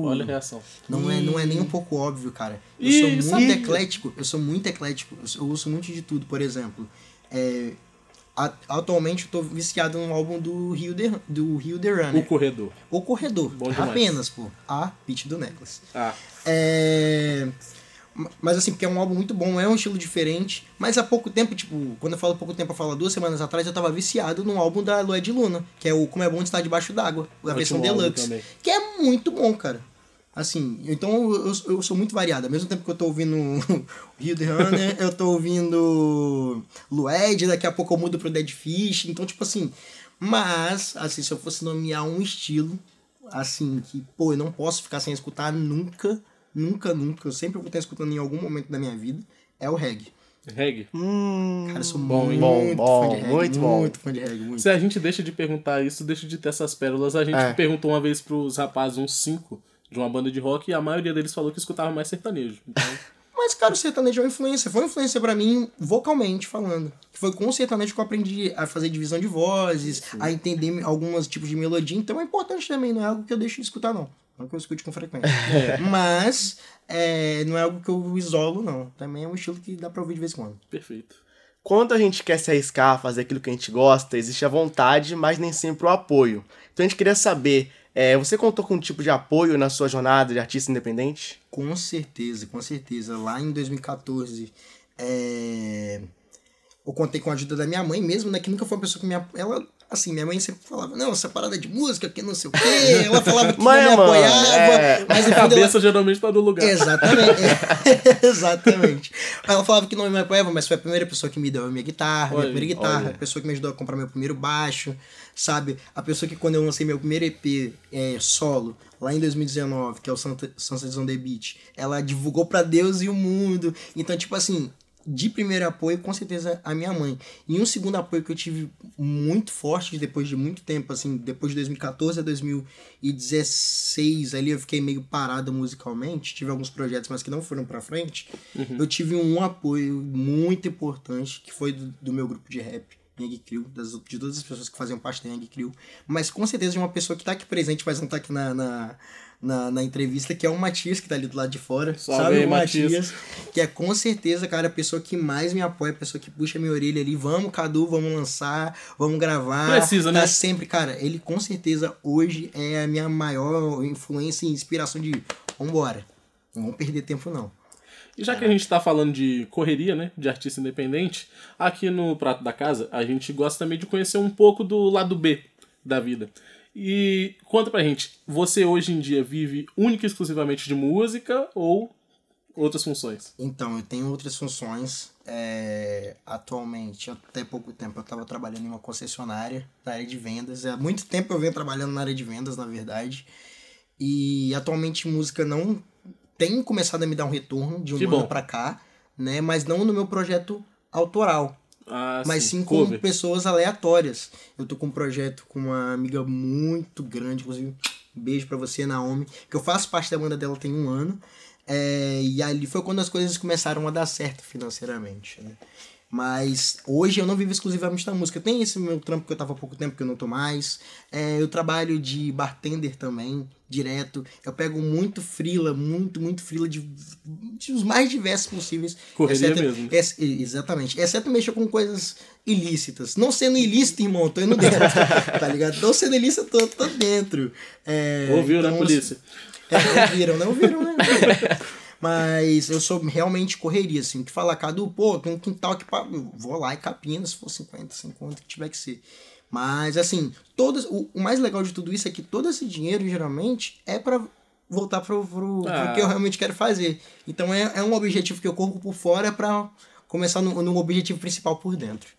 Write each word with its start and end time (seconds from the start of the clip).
olha 0.09 0.23
a 0.23 0.27
reação. 0.27 0.61
Não 0.89 1.09
é, 1.09 1.21
não 1.21 1.39
é 1.39 1.45
nem 1.45 1.59
um 1.59 1.65
pouco 1.65 1.95
óbvio, 1.95 2.31
cara. 2.31 2.59
Eu 2.79 2.91
sou 2.91 3.07
Ih, 3.07 3.11
muito 3.11 3.23
sabia. 3.29 3.53
eclético, 3.53 4.13
eu 4.17 4.23
sou 4.25 4.39
muito 4.39 4.67
eclético, 4.67 5.15
eu, 5.21 5.27
sou- 5.27 5.41
eu 5.43 5.49
ouço 5.49 5.69
muito 5.69 5.85
de 5.91 6.01
tudo, 6.01 6.25
por 6.25 6.41
exemplo. 6.41 6.87
É, 7.31 7.71
a- 8.35 8.53
atualmente 8.69 9.25
eu 9.25 9.31
tô 9.31 9.41
viciado 9.41 9.97
num 9.97 10.13
álbum 10.13 10.39
do 10.39 10.71
Rio 10.73 10.93
de, 10.93 11.11
do 11.27 11.57
Rio 11.57 11.79
de 11.79 11.89
O 11.91 11.95
Runner. 11.95 12.25
corredor. 12.25 12.71
O 12.91 13.01
Corredor. 13.01 13.49
Bom 13.49 13.71
demais. 13.71 13.89
Apenas, 13.91 14.29
pô. 14.29 14.47
A 14.67 14.91
Pitch 15.05 15.25
do 15.25 15.37
Necklace. 15.37 15.81
Ah, 15.95 16.13
É... 16.45 17.47
Mas 18.41 18.57
assim, 18.57 18.71
porque 18.71 18.85
é 18.85 18.89
um 18.89 18.99
álbum 18.99 19.13
muito 19.13 19.33
bom, 19.33 19.59
é 19.59 19.67
um 19.67 19.75
estilo 19.75 19.97
diferente. 19.97 20.65
Mas 20.79 20.97
há 20.97 21.03
pouco 21.03 21.29
tempo, 21.29 21.53
tipo, 21.53 21.95
quando 21.99 22.13
eu 22.13 22.19
falo 22.19 22.35
pouco 22.35 22.53
tempo, 22.53 22.71
eu 22.71 22.75
falo 22.75 22.95
duas 22.95 23.13
semanas 23.13 23.41
atrás, 23.41 23.67
eu 23.67 23.73
tava 23.73 23.91
viciado 23.91 24.43
num 24.43 24.59
álbum 24.59 24.83
da 24.83 25.01
Lué 25.01 25.19
de 25.19 25.31
Luna, 25.31 25.63
que 25.79 25.87
é 25.87 25.93
o 25.93 26.07
Como 26.07 26.23
é 26.23 26.29
Bom 26.29 26.37
de 26.37 26.45
Estar 26.45 26.61
Debaixo 26.61 26.93
d'Água, 26.93 27.27
a 27.45 27.53
versão 27.53 27.79
deluxe. 27.79 28.43
Que 28.63 28.71
é 28.71 28.97
muito 28.97 29.31
bom, 29.31 29.53
cara. 29.53 29.81
Assim, 30.35 30.79
então 30.85 31.33
eu, 31.33 31.53
eu 31.67 31.81
sou 31.81 31.97
muito 31.97 32.13
variado. 32.13 32.45
Ao 32.45 32.51
mesmo 32.51 32.69
tempo 32.69 32.83
que 32.83 32.91
eu 32.91 32.95
tô 32.95 33.05
ouvindo 33.05 33.35
Rio 34.19 34.35
de 34.35 34.45
Runner, 34.45 34.95
eu 34.99 35.11
tô 35.11 35.31
ouvindo 35.31 36.63
Lued, 36.91 37.47
daqui 37.47 37.65
a 37.65 37.71
pouco 37.71 37.93
eu 37.93 37.97
mudo 37.97 38.19
pro 38.19 38.29
Dead 38.29 38.49
Fish. 38.49 39.05
Então, 39.05 39.25
tipo 39.25 39.43
assim. 39.43 39.71
Mas, 40.19 40.95
assim, 40.95 41.23
se 41.23 41.31
eu 41.31 41.37
fosse 41.37 41.63
nomear 41.63 42.03
um 42.03 42.21
estilo, 42.21 42.77
assim, 43.31 43.81
que, 43.81 44.03
pô, 44.15 44.33
eu 44.33 44.37
não 44.37 44.51
posso 44.51 44.83
ficar 44.83 44.99
sem 44.99 45.13
escutar 45.13 45.51
nunca, 45.51 46.21
nunca, 46.57 46.93
nunca. 46.93 47.27
Eu 47.27 47.31
sempre 47.31 47.57
vou 47.59 47.67
estar 47.67 47.79
escutando 47.79 48.11
em 48.13 48.17
algum 48.17 48.41
momento 48.41 48.67
da 48.69 48.79
minha 48.79 48.95
vida, 48.95 49.23
é 49.59 49.69
o 49.69 49.75
reggae. 49.75 50.07
Reggae. 50.55 50.87
Hum, 50.93 51.65
Cara, 51.67 51.79
eu 51.79 51.83
sou 51.83 51.99
Bom, 51.99 52.25
muito 52.27 52.39
Bom, 52.39 52.67
fã 52.69 52.75
bom, 52.75 53.09
de 53.09 53.15
reggae. 53.15 53.27
muito 53.33 53.59
bom. 53.59 53.79
Muito 53.81 53.99
fã 53.99 54.13
de 54.13 54.19
reggae, 54.21 54.39
muito. 54.39 54.61
Se 54.61 54.69
a 54.69 54.79
gente 54.79 54.99
deixa 54.99 55.21
de 55.21 55.31
perguntar 55.31 55.83
isso, 55.83 56.03
deixa 56.05 56.25
de 56.25 56.37
ter 56.37 56.49
essas 56.49 56.73
pérolas. 56.73 57.15
A 57.17 57.25
gente 57.25 57.35
É. 57.35 57.53
perguntou 57.53 57.91
uma 57.91 57.99
vez 57.99 58.21
pros 58.21 58.55
rapazes, 58.57 58.97
uns 58.97 59.13
cinco, 59.13 59.61
de 59.91 59.99
uma 59.99 60.07
banda 60.09 60.31
de 60.31 60.39
rock, 60.39 60.71
e 60.71 60.73
a 60.73 60.81
maioria 60.81 61.13
deles 61.13 61.33
falou 61.33 61.51
que 61.51 61.59
escutava 61.59 61.91
mais 61.91 62.07
sertanejo. 62.07 62.59
Então, 62.67 62.83
Mas, 63.39 63.53
cara, 63.53 63.71
o 63.73 63.77
sertanejo 63.77 64.19
é 64.19 64.23
uma 64.23 64.27
influência. 64.29 64.69
Foi 64.71 64.81
uma 64.81 64.87
influência 64.87 65.21
pra 65.21 65.35
mim, 65.35 65.69
vocalmente 65.77 66.47
falando. 66.47 66.91
Que 67.13 67.19
foi 67.19 67.31
com 67.33 67.47
o 67.47 67.53
sertanejo 67.53 67.93
que 67.93 67.99
eu 67.99 68.03
aprendi 68.03 68.51
a 68.57 68.65
fazer 68.65 68.89
divisão 68.89 69.19
de 69.19 69.27
vozes, 69.27 70.01
a 70.19 70.31
entender 70.31 70.81
alguns 70.83 71.27
tipos 71.27 71.47
de 71.47 71.55
melodia. 71.55 71.97
Então 71.97 72.19
é 72.19 72.23
importante 72.23 72.67
também, 72.67 72.91
não 72.91 73.01
é 73.01 73.05
algo 73.05 73.23
que 73.23 73.31
eu 73.31 73.37
deixo 73.37 73.57
de 73.57 73.61
escutar, 73.61 73.93
não. 73.93 74.09
Não 74.37 74.47
que 74.47 74.55
eu 74.55 74.59
escute 74.59 74.83
com 74.83 74.91
frequência. 74.91 75.29
Mas 75.81 76.59
é, 76.87 77.43
não 77.45 77.57
é 77.57 77.63
algo 77.63 77.81
que 77.81 77.89
eu 77.89 78.17
isolo, 78.17 78.61
não. 78.61 78.91
Também 78.91 79.23
é 79.23 79.27
um 79.27 79.35
estilo 79.35 79.57
que 79.57 79.75
dá 79.75 79.89
pra 79.89 80.01
ouvir 80.01 80.13
de 80.13 80.19
vez 80.19 80.33
em 80.33 80.35
quando. 80.35 80.59
perfeito. 80.69 81.15
Quando 81.63 81.93
a 81.93 81.97
gente 81.97 82.23
quer 82.23 82.37
se 82.37 82.49
arriscar, 82.49 83.01
fazer 83.01 83.21
aquilo 83.21 83.41
que 83.41 83.49
a 83.49 83.53
gente 83.53 83.71
gosta, 83.71 84.17
existe 84.17 84.45
a 84.45 84.47
vontade, 84.47 85.15
mas 85.17 85.37
nem 85.37 85.51
sempre 85.51 85.85
o 85.85 85.89
apoio. 85.89 86.45
Então 86.71 86.85
a 86.85 86.87
gente 86.87 86.95
queria 86.95 87.15
saber, 87.15 87.69
é, 87.93 88.15
você 88.15 88.37
contou 88.37 88.63
com 88.63 88.75
um 88.75 88.79
tipo 88.79 89.03
de 89.03 89.09
apoio 89.09 89.57
na 89.57 89.69
sua 89.69 89.89
jornada 89.89 90.31
de 90.31 90.39
artista 90.39 90.71
independente? 90.71 91.41
Com 91.51 91.75
certeza, 91.75 92.45
com 92.45 92.61
certeza. 92.61 93.17
Lá 93.17 93.41
em 93.41 93.51
2014, 93.51 94.53
é, 94.97 96.01
eu 96.87 96.93
contei 96.93 97.19
com 97.21 97.29
a 97.29 97.33
ajuda 97.33 97.55
da 97.55 97.67
minha 97.67 97.83
mãe 97.83 98.01
mesmo, 98.01 98.31
né? 98.31 98.39
Que 98.39 98.49
nunca 98.49 98.65
foi 98.65 98.77
uma 98.77 98.81
pessoa 98.81 98.99
que 99.01 99.05
me... 99.05 99.13
ap- 99.13 99.35
Ela, 99.37 99.61
assim, 99.91 100.13
minha 100.13 100.25
mãe 100.25 100.39
sempre 100.39 100.61
falava, 100.67 100.95
não, 100.95 101.11
essa 101.11 101.27
parada 101.29 101.57
de 101.57 101.67
música, 101.67 102.07
que 102.09 102.21
não 102.21 102.33
sei 102.33 102.49
o 102.49 102.51
quê. 102.53 102.59
Ela 103.05 103.21
falava 103.21 103.51
que 103.53 103.61
Mãe, 103.61 103.83
não 103.83 103.97
me 103.97 104.03
apoiava. 104.03 104.45
é. 104.55 105.05
Mas 105.07 105.17
A 105.19 105.23
fundo 105.23 105.33
ela- 105.33 105.49
cabeça 105.49 105.79
geralmente 105.81 106.19
tá 106.21 106.31
no 106.31 106.39
lugar. 106.39 106.65
Exatamente. 106.67 107.41
Exatamente. 108.23 109.11
Ela 109.47 109.63
falava 109.63 109.87
que 109.87 109.95
não 109.95 110.09
me 110.09 110.19
apoiava, 110.19 110.51
mas 110.51 110.67
foi 110.67 110.75
a 110.75 110.79
primeira 110.79 111.05
pessoa 111.05 111.29
que 111.29 111.39
me 111.39 111.49
deu 111.51 111.65
a 111.65 111.69
minha 111.69 111.83
guitarra, 111.83 112.29
minha 112.29 112.39
Olha, 112.39 112.51
primeira 112.51 112.75
guitarra, 112.75 112.99
olha. 113.07 113.09
a 113.15 113.17
pessoa 113.17 113.41
que 113.41 113.47
me 113.47 113.53
ajudou 113.53 113.71
a 113.71 113.73
comprar 113.73 113.95
meu 113.95 114.07
primeiro 114.07 114.33
baixo, 114.33 114.95
sabe? 115.35 115.77
A 115.95 116.01
pessoa 116.01 116.27
que 116.27 116.35
quando 116.35 116.55
eu 116.55 116.63
lancei 116.65 116.85
meu 116.85 116.97
primeiro 116.99 117.25
EP 117.25 117.73
é, 117.91 118.17
solo, 118.19 118.75
lá 118.99 119.13
em 119.13 119.19
2019, 119.19 120.01
que 120.01 120.09
é 120.09 120.13
o 120.13 120.17
Santa- 120.17 120.51
on 120.99 121.05
the 121.05 121.15
Beach, 121.17 121.57
ela 121.75 122.01
divulgou 122.01 122.45
pra 122.45 122.63
Deus 122.63 123.01
e 123.01 123.09
o 123.09 123.13
mundo. 123.13 123.73
Então, 123.95 124.17
tipo 124.17 124.35
assim, 124.35 124.71
de 125.07 125.29
primeiro 125.29 125.65
apoio, 125.65 125.97
com 125.99 126.13
certeza, 126.13 126.59
a 126.65 126.75
minha 126.75 126.91
mãe. 126.91 127.17
E 127.47 127.61
um 127.61 127.65
segundo 127.65 127.95
apoio 127.95 128.21
que 128.21 128.31
eu 128.31 128.35
tive 128.35 128.69
muito 128.97 129.53
forte 129.53 129.97
depois 129.97 130.27
de 130.27 130.35
muito 130.35 130.61
tempo, 130.63 130.91
assim, 130.91 131.15
depois 131.15 131.51
de 131.51 131.55
2014 131.55 132.19
a 132.19 132.23
2016, 132.23 134.35
ali 134.35 134.51
eu 134.51 134.59
fiquei 134.59 134.81
meio 134.81 135.01
parado 135.01 135.53
musicalmente, 135.53 136.35
tive 136.35 136.51
alguns 136.51 136.69
projetos, 136.69 137.09
mas 137.09 137.23
que 137.23 137.29
não 137.29 137.41
foram 137.41 137.63
pra 137.63 137.79
frente. 137.79 138.27
Eu 138.77 138.85
tive 138.85 139.15
um 139.15 139.41
apoio 139.41 140.01
muito 140.01 140.67
importante, 140.67 141.41
que 141.41 141.53
foi 141.53 141.71
do, 141.71 141.93
do 142.01 142.11
meu 142.11 142.27
grupo 142.27 142.49
de 142.49 142.59
rap. 142.59 142.97
Yang 143.19 143.39
Crew, 143.39 143.65
das, 143.73 143.93
de 144.07 144.19
todas 144.19 144.37
as 144.37 144.43
pessoas 144.43 144.69
que 144.69 144.77
faziam 144.77 144.99
parte 144.99 145.23
da 145.23 145.33
Yang 145.33 145.47
Crew, 145.47 145.71
mas 146.05 146.29
com 146.29 146.45
certeza 146.45 146.73
de 146.73 146.77
uma 146.77 146.89
pessoa 146.89 147.17
que 147.17 147.25
tá 147.25 147.31
aqui 147.31 147.47
presente, 147.47 147.83
mas 147.83 147.99
não 147.99 148.07
tá 148.07 148.17
aqui 148.17 148.31
na, 148.31 148.53
na, 148.53 148.95
na, 149.41 149.69
na 149.69 149.83
entrevista, 149.83 150.33
que 150.33 150.45
é 150.45 150.49
o 150.49 150.57
Matias, 150.57 150.99
que 150.99 151.07
tá 151.07 151.15
ali 151.15 151.27
do 151.27 151.37
lado 151.37 151.49
de 151.49 151.59
fora. 151.59 151.97
Salve 151.97 152.23
sabe 152.23 152.35
aí, 152.37 152.45
o 152.45 152.49
Matias. 152.49 152.91
Matias? 152.91 153.13
Que 153.53 153.61
é 153.61 153.67
com 153.67 153.93
certeza, 153.93 154.47
cara, 154.47 154.67
a 154.67 154.71
pessoa 154.71 155.01
que 155.01 155.15
mais 155.15 155.53
me 155.53 155.61
apoia, 155.61 155.91
a 155.91 155.95
pessoa 155.95 156.19
que 156.19 156.31
puxa 156.31 156.57
minha 156.57 156.71
orelha 156.71 157.01
ali. 157.01 157.15
Vamos, 157.15 157.51
Cadu, 157.51 157.87
vamos 157.87 158.11
lançar, 158.11 158.77
vamos 158.97 159.19
gravar. 159.19 159.77
Precisa, 159.77 160.11
né? 160.11 160.21
Tá 160.21 160.27
sempre, 160.27 160.65
cara, 160.65 160.97
ele 160.99 161.19
com 161.19 161.39
certeza 161.39 161.95
hoje 162.01 162.49
é 162.53 162.83
a 162.83 162.87
minha 162.87 163.07
maior 163.07 163.83
influência 163.83 164.45
e 164.45 164.49
inspiração 164.49 164.99
de 164.99 165.21
vambora. 165.57 166.03
Não 166.55 166.63
vamos 166.63 166.77
perder 166.77 167.03
tempo, 167.03 167.29
não. 167.29 167.51
E 168.17 168.23
já 168.23 168.35
que 168.35 168.43
a 168.43 168.47
gente 168.47 168.67
tá 168.67 168.79
falando 168.79 169.13
de 169.13 169.47
correria, 169.51 169.95
né, 169.95 170.11
de 170.17 170.27
artista 170.27 170.59
independente, 170.59 171.29
aqui 171.59 171.91
no 171.91 172.15
Prato 172.15 172.43
da 172.43 172.51
Casa, 172.51 172.89
a 172.91 173.05
gente 173.05 173.31
gosta 173.31 173.63
também 173.63 173.77
de 173.77 173.85
conhecer 173.85 174.17
um 174.17 174.29
pouco 174.29 174.63
do 174.63 174.89
lado 174.89 175.15
B 175.15 175.43
da 175.87 175.99
vida. 175.99 176.29
E 176.75 177.35
conta 177.45 177.71
pra 177.71 177.81
gente, 177.81 178.19
você 178.27 178.63
hoje 178.63 178.91
em 178.91 178.99
dia 178.99 179.23
vive 179.23 179.65
única 179.75 180.05
e 180.05 180.07
exclusivamente 180.07 180.67
de 180.67 180.75
música 180.75 181.49
ou 181.55 181.95
outras 182.55 182.83
funções? 182.83 183.33
Então, 183.39 183.77
eu 183.77 183.83
tenho 183.83 184.09
outras 184.09 184.35
funções. 184.35 185.11
É, 185.25 186.15
atualmente, 186.25 187.09
até 187.09 187.43
pouco 187.43 187.71
tempo, 187.71 187.99
eu 187.99 188.03
estava 188.03 188.25
trabalhando 188.25 188.65
em 188.65 188.69
uma 188.69 188.79
concessionária 188.79 189.67
da 189.83 189.93
área 189.93 190.05
de 190.05 190.17
vendas. 190.17 190.65
Há 190.65 190.77
muito 190.77 191.05
tempo 191.05 191.33
eu 191.33 191.39
venho 191.39 191.53
trabalhando 191.53 191.93
na 191.93 192.01
área 192.01 192.13
de 192.13 192.23
vendas, 192.23 192.55
na 192.57 192.65
verdade. 192.65 193.25
E 193.99 194.53
atualmente 194.53 195.07
música 195.07 195.43
não 195.43 195.81
tem 196.37 196.61
começado 196.61 197.03
a 197.03 197.07
me 197.07 197.15
dar 197.15 197.25
um 197.25 197.31
retorno 197.31 197.83
de 197.83 197.95
um 197.95 197.97
Que 197.97 198.05
ano 198.05 198.27
pra 198.27 198.41
cá, 198.41 198.79
né? 199.17 199.41
Mas 199.41 199.65
não 199.65 199.83
no 199.83 199.93
meu 199.93 200.05
projeto 200.05 200.63
autoral. 200.91 201.57
Ah, 201.87 202.23
mas 202.25 202.43
sim 202.43 202.63
com 202.63 202.77
cover. 202.83 202.99
pessoas 202.99 203.45
aleatórias. 203.45 204.29
Eu 204.57 204.65
tô 204.65 204.75
com 204.75 204.87
um 204.87 204.91
projeto 204.91 205.45
com 205.47 205.59
uma 205.59 205.93
amiga 205.93 206.23
muito 206.23 207.01
grande, 207.01 207.43
inclusive, 207.43 207.67
um 207.67 208.21
beijo 208.21 208.47
pra 208.47 208.57
você, 208.57 208.85
Naomi, 208.85 209.25
que 209.49 209.55
eu 209.55 209.63
faço 209.63 209.89
parte 209.89 210.11
da 210.11 210.17
banda 210.17 210.35
dela 210.35 210.55
tem 210.57 210.73
um 210.73 210.89
ano. 210.89 211.19
É, 211.65 212.21
e 212.21 212.41
ali 212.41 212.65
foi 212.65 212.81
quando 212.81 212.99
as 212.99 213.09
coisas 213.09 213.37
começaram 213.37 213.87
a 213.87 213.91
dar 213.91 214.05
certo 214.05 214.41
financeiramente, 214.41 215.41
né? 215.41 215.51
Mas 216.09 216.77
hoje 216.87 217.19
eu 217.19 217.25
não 217.25 217.35
vivo 217.35 217.51
exclusivamente 217.51 218.05
da 218.05 218.13
música. 218.13 218.39
Tem 218.39 218.61
esse 218.61 218.79
meu 218.79 218.97
trampo 218.97 219.27
que 219.27 219.33
eu 219.33 219.37
tava 219.37 219.51
há 219.51 219.55
pouco 219.55 219.75
tempo 219.75 219.95
que 219.95 220.01
eu 220.03 220.07
não 220.07 220.15
tô 220.15 220.25
mais. 220.25 220.79
É, 221.11 221.41
eu 221.41 221.49
trabalho 221.49 221.99
de 221.99 222.31
bartender 222.31 222.95
também, 222.95 223.45
direto. 223.69 224.25
Eu 224.45 224.53
pego 224.53 224.79
muito 224.81 225.21
frila, 225.21 225.73
muito, 225.73 226.21
muito 226.21 226.41
frila 226.41 226.67
de, 226.69 226.79
de 227.59 227.73
os 227.73 227.83
mais 227.83 228.09
diversos 228.09 228.47
possíveis. 228.47 228.95
Correria 229.15 229.47
Exceto- 229.47 229.61
mesmo. 229.61 229.89
Ex- 229.91 230.15
exatamente. 230.17 230.97
Exceto 230.97 231.29
mexer 231.29 231.51
com 231.51 231.67
coisas 231.67 232.15
ilícitas. 232.45 233.17
Não 233.17 233.29
sendo 233.29 233.57
ilícito, 233.57 234.01
irmão, 234.01 234.29
tô 234.29 234.39
indo 234.39 234.55
dentro. 234.55 234.79
tá 235.37 235.47
ligado? 235.49 235.81
Não 235.81 235.91
sendo 235.93 236.15
ilícito, 236.15 236.45
tô, 236.45 236.65
tô 236.67 236.85
dentro. 236.87 237.51
É, 237.85 238.29
Ouviu, 238.31 238.61
né, 238.61 238.69
então, 238.69 238.77
polícia? 238.77 239.17
é, 239.69 240.01
ouviram, 240.09 240.37
não 240.37 240.47
ouviram, 240.47 240.81
né? 240.83 240.95
Mas 241.99 242.69
eu 242.69 242.79
sou 242.79 242.99
realmente 243.03 243.57
correria, 243.57 244.01
assim. 244.01 244.23
Que 244.23 244.31
falar, 244.31 244.55
Cadu, 244.55 244.87
pô, 244.89 245.17
tem 245.19 245.33
um 245.33 245.39
quintal 245.39 245.71
aqui 245.73 245.85
pra. 245.85 246.05
eu 246.11 246.31
Vou 246.37 246.57
lá 246.57 246.73
e 246.73 246.77
capina, 246.77 247.25
se 247.25 247.35
for 247.35 247.49
50, 247.49 247.93
50, 247.93 248.41
que 248.41 248.47
tiver 248.47 248.69
que 248.69 248.77
ser. 248.77 249.01
Mas, 249.49 249.97
assim, 249.97 250.33
todas, 250.55 250.85
o, 250.85 251.09
o 251.13 251.19
mais 251.21 251.39
legal 251.39 251.63
de 251.63 251.73
tudo 251.73 251.93
isso 251.93 252.07
é 252.07 252.11
que 252.11 252.21
todo 252.21 252.49
esse 252.49 252.65
dinheiro, 252.65 253.07
geralmente, 253.07 253.81
é 253.85 253.97
pra 253.97 254.21
voltar 254.69 254.99
pro, 255.01 255.25
pro, 255.25 255.61
pro 255.61 255.71
Ah. 255.71 255.93
que 255.93 256.01
eu 256.01 256.07
realmente 256.07 256.37
quero 256.37 256.53
fazer. 256.53 256.99
Então 257.27 257.53
é, 257.53 257.71
é 257.75 257.83
um 257.83 257.93
objetivo 257.93 258.41
que 258.41 258.47
eu 258.47 258.53
corro 258.53 258.79
por 258.79 258.93
fora 258.93 259.31
pra 259.31 259.69
começar 260.07 260.41
no, 260.41 260.61
no 260.61 260.77
objetivo 260.77 261.19
principal 261.19 261.55
por 261.57 261.75
dentro. 261.75 262.09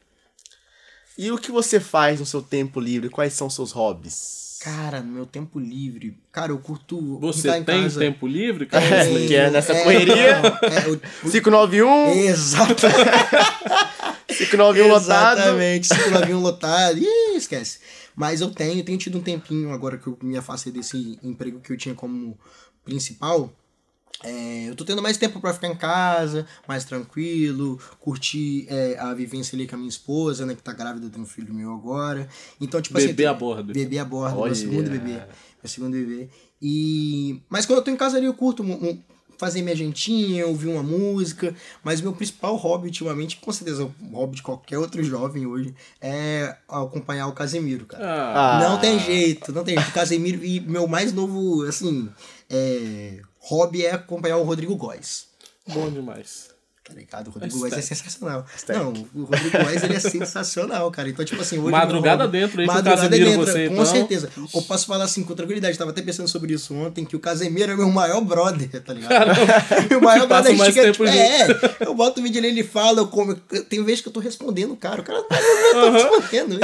E 1.19 1.33
o 1.33 1.37
que 1.37 1.51
você 1.51 1.81
faz 1.81 2.21
no 2.21 2.25
seu 2.27 2.41
tempo 2.41 2.79
livre? 2.79 3.09
Quais 3.11 3.33
são 3.33 3.51
seus 3.51 3.73
hobbies? 3.73 4.59
Cara, 4.61 5.01
no 5.01 5.13
meu 5.13 5.27
tempo 5.27 5.59
livre. 5.59 6.17
Cara, 6.33 6.53
eu 6.53 6.59
curto. 6.59 7.19
Você 7.19 7.51
tem 7.63 7.83
casa. 7.83 7.99
tempo 8.01 8.27
livre? 8.27 8.67
cara? 8.67 8.85
É, 8.85 9.27
que 9.27 9.35
é 9.35 9.51
nessa 9.51 9.75
correria. 9.83 10.41
não, 10.41 10.49
é, 10.49 10.89
o- 10.89 11.01
591, 11.31 12.11
Exato. 12.13 12.87
591 14.27 14.89
lotado. 14.89 15.39
Exatamente, 15.39 15.89
591 15.89 16.41
lotado. 16.41 16.99
Ih, 16.99 17.37
esquece. 17.37 17.79
Mas 18.15 18.41
eu 18.41 18.51
tenho, 18.51 18.83
tenho 18.85 18.99
tido 18.99 19.19
um 19.19 19.23
tempinho 19.23 19.73
agora 19.73 19.97
que 19.97 20.07
eu 20.07 20.19
me 20.23 20.37
afastei 20.37 20.73
desse 20.73 21.19
emprego 21.23 21.61
que 21.61 21.73
eu 21.73 21.77
tinha 21.77 21.95
como 21.95 22.39
principal. 22.85 23.53
É, 24.25 24.65
eu 24.69 24.75
tô 24.75 24.85
tendo 24.85 25.00
mais 25.00 25.17
tempo 25.17 25.41
pra 25.41 25.55
ficar 25.55 25.69
em 25.69 25.77
casa, 25.77 26.45
mais 26.67 26.85
tranquilo, 26.85 27.79
curtir 28.00 28.67
é, 28.69 28.97
a 28.99 29.15
vivência 29.15 29.55
ali 29.55 29.67
com 29.67 29.77
a 29.77 29.79
minha 29.79 29.88
esposa, 29.88 30.45
né, 30.45 30.55
que 30.57 30.62
tá 30.62 30.73
grávida, 30.73 31.09
tem 31.09 31.23
um 31.23 31.27
filho 31.27 31.55
meu 31.55 31.73
agora. 31.73 32.29
Então, 32.61 32.81
tipo 32.83 32.99
Bebê 32.99 33.27
assim. 33.27 33.35
a 33.35 33.38
bordo. 33.38 33.73
Bebê 33.73 33.99
a 33.99 34.05
bordo, 34.05 34.37
Olha. 34.38 34.47
meu 34.47 34.55
segundo 34.57 34.91
bebê. 34.91 35.12
Meu 35.62 35.69
segundo 35.71 35.93
bebê. 35.93 36.29
E... 36.61 37.41
Mas 37.49 37.65
quando 37.65 37.79
eu 37.79 37.85
tô 37.85 37.91
em 37.93 37.97
casa 37.97 38.17
ali, 38.17 38.27
eu 38.27 38.35
curto 38.35 38.62
um- 38.65 38.73
um- 38.91 39.03
fazer 39.38 39.62
minha 39.62 39.77
jantinha, 39.77 40.49
ouvir 40.49 40.67
uma 40.67 40.83
música. 40.83 41.55
Mas 41.85 42.00
meu 42.00 42.12
principal 42.12 42.57
hobby 42.57 42.87
ultimamente, 42.88 43.37
com 43.37 43.53
certeza 43.53 43.85
o 43.85 43.93
hobby 44.12 44.35
de 44.35 44.43
qualquer 44.43 44.79
outro 44.79 45.00
jovem 45.05 45.47
hoje, 45.47 45.73
é 46.00 46.57
acompanhar 46.69 47.29
o 47.29 47.33
Casemiro, 47.33 47.87
cara. 47.87 48.05
Ah. 48.05 48.69
Não 48.69 48.81
tem 48.81 48.99
jeito, 48.99 49.53
não 49.53 49.62
tem 49.62 49.77
jeito. 49.77 49.91
O 49.91 49.95
Casemiro 49.95 50.45
e 50.45 50.59
meu 50.59 50.88
mais 50.88 51.12
novo, 51.12 51.62
assim, 51.62 52.09
é, 52.50 53.21
hobby 53.49 53.87
é 53.87 53.93
acompanhar 53.93 54.37
o 54.37 54.43
Rodrigo 54.43 54.76
Góes. 54.76 55.28
bom 55.67 55.90
demais. 55.90 56.50
Tá 56.88 56.95
ligado? 56.95 57.28
O 57.28 57.30
Rodrigo 57.30 57.54
Mas 57.54 57.62
Wes 57.64 57.73
é 57.73 57.76
tá- 57.76 57.83
sensacional. 57.83 58.47
Não, 58.68 58.92
o 59.14 59.25
Rodrigo 59.25 59.59
Wes 59.59 59.83
ele 59.83 59.95
é 59.95 60.00
sensacional, 60.00 60.90
cara. 60.90 61.09
Então, 61.11 61.23
tipo 61.25 61.40
assim, 61.42 61.59
hoje. 61.59 61.71
Madrugada 61.71 62.26
dentro 62.26 62.61
aí 62.61 62.66
o 62.66 62.73
Madrugada 62.73 63.09
dentro, 63.11 63.37
você, 63.45 63.66
Com 63.68 63.75
então. 63.75 63.87
certeza. 63.87 64.30
Eu 64.54 64.62
posso 64.62 64.87
falar 64.87 65.04
assim 65.04 65.23
com 65.23 65.35
tranquilidade. 65.35 65.76
Tava 65.76 65.90
até 65.90 66.00
pensando 66.00 66.28
sobre 66.28 66.54
isso 66.54 66.75
ontem, 66.75 67.04
que 67.04 67.14
o 67.14 67.21
Casemiro 67.21 67.73
é 67.73 67.76
meu 67.76 67.90
maior 67.90 68.21
brother, 68.23 68.68
tá 68.83 68.92
ligado? 68.95 69.28
Meu 69.90 70.00
maior 70.00 70.23
Que 70.23 70.28
passa 70.28 70.52
brother 70.54 70.92
tipo, 70.92 71.04
é, 71.04 71.47
eu 71.80 71.95
boto 71.95 72.21
o 72.21 72.23
vídeo 72.23 72.38
ali, 72.38 72.49
ele 72.49 72.64
fala, 72.64 73.00
eu 73.00 73.07
como. 73.07 73.35
Tem 73.35 73.83
vezes 73.85 74.00
que 74.00 74.09
eu 74.09 74.12
tô 74.12 74.21
respondendo 74.21 74.73
o 74.73 74.76
cara. 74.76 75.00
O 75.00 75.04
cara 75.04 75.23
tá 75.25 75.37
tô 75.73 75.90
respondendo. 75.90 76.59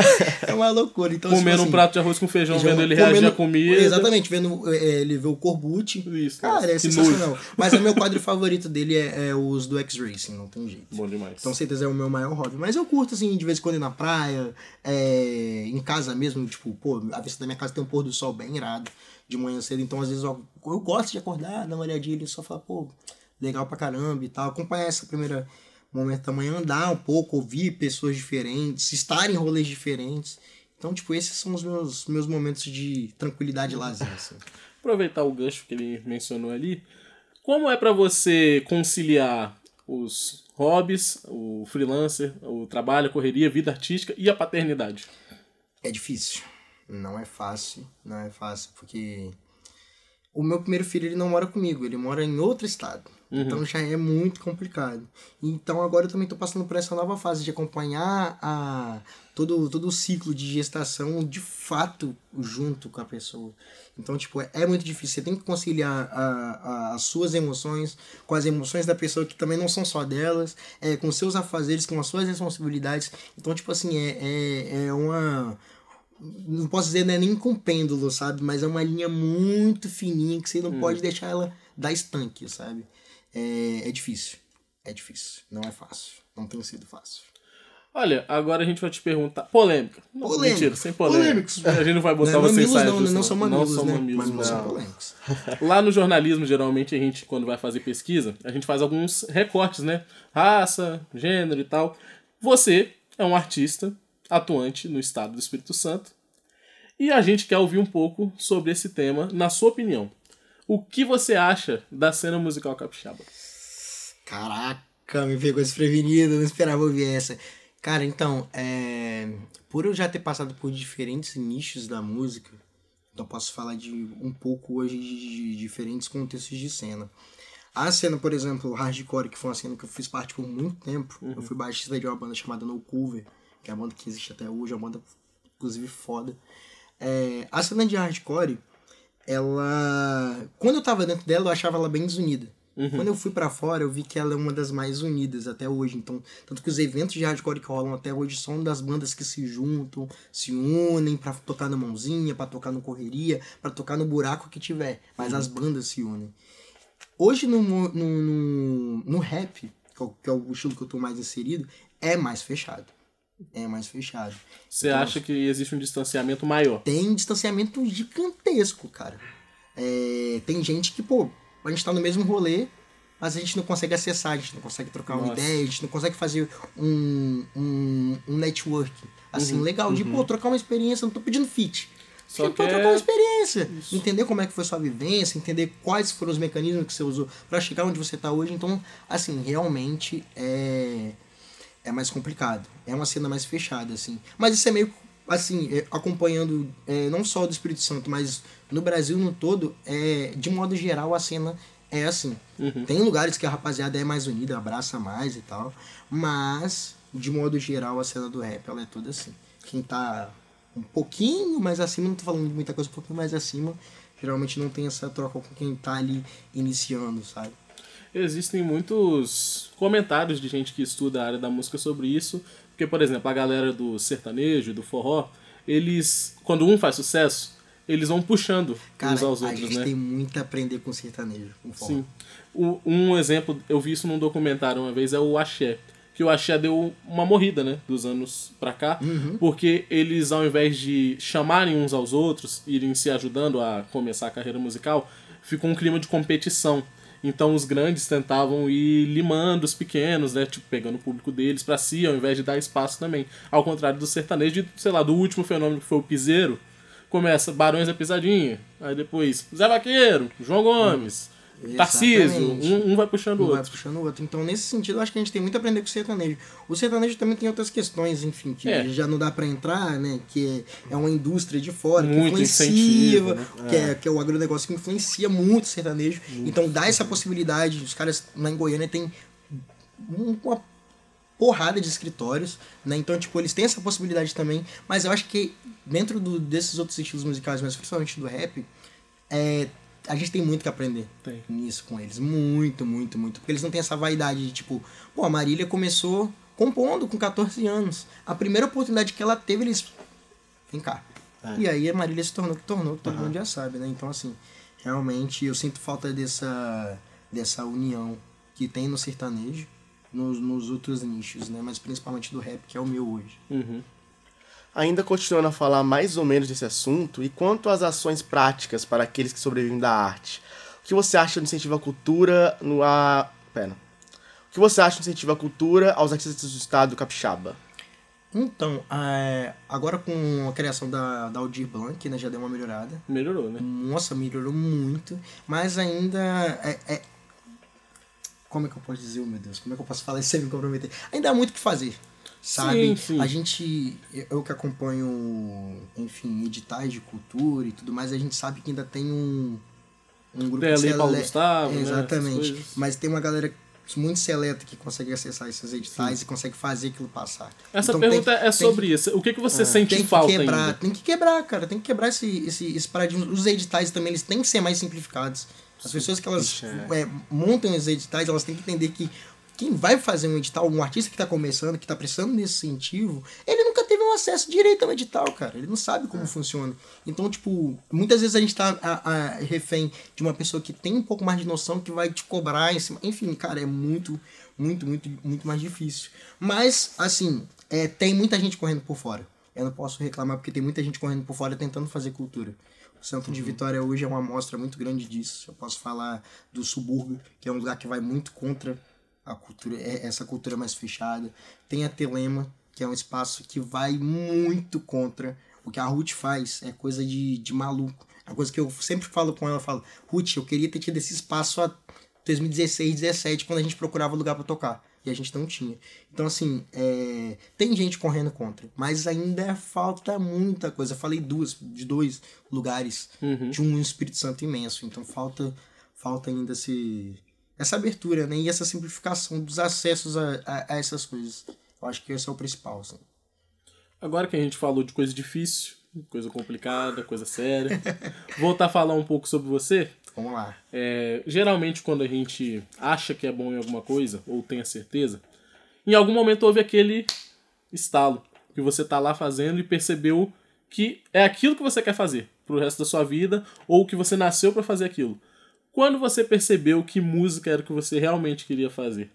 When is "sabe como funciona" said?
375.77-376.75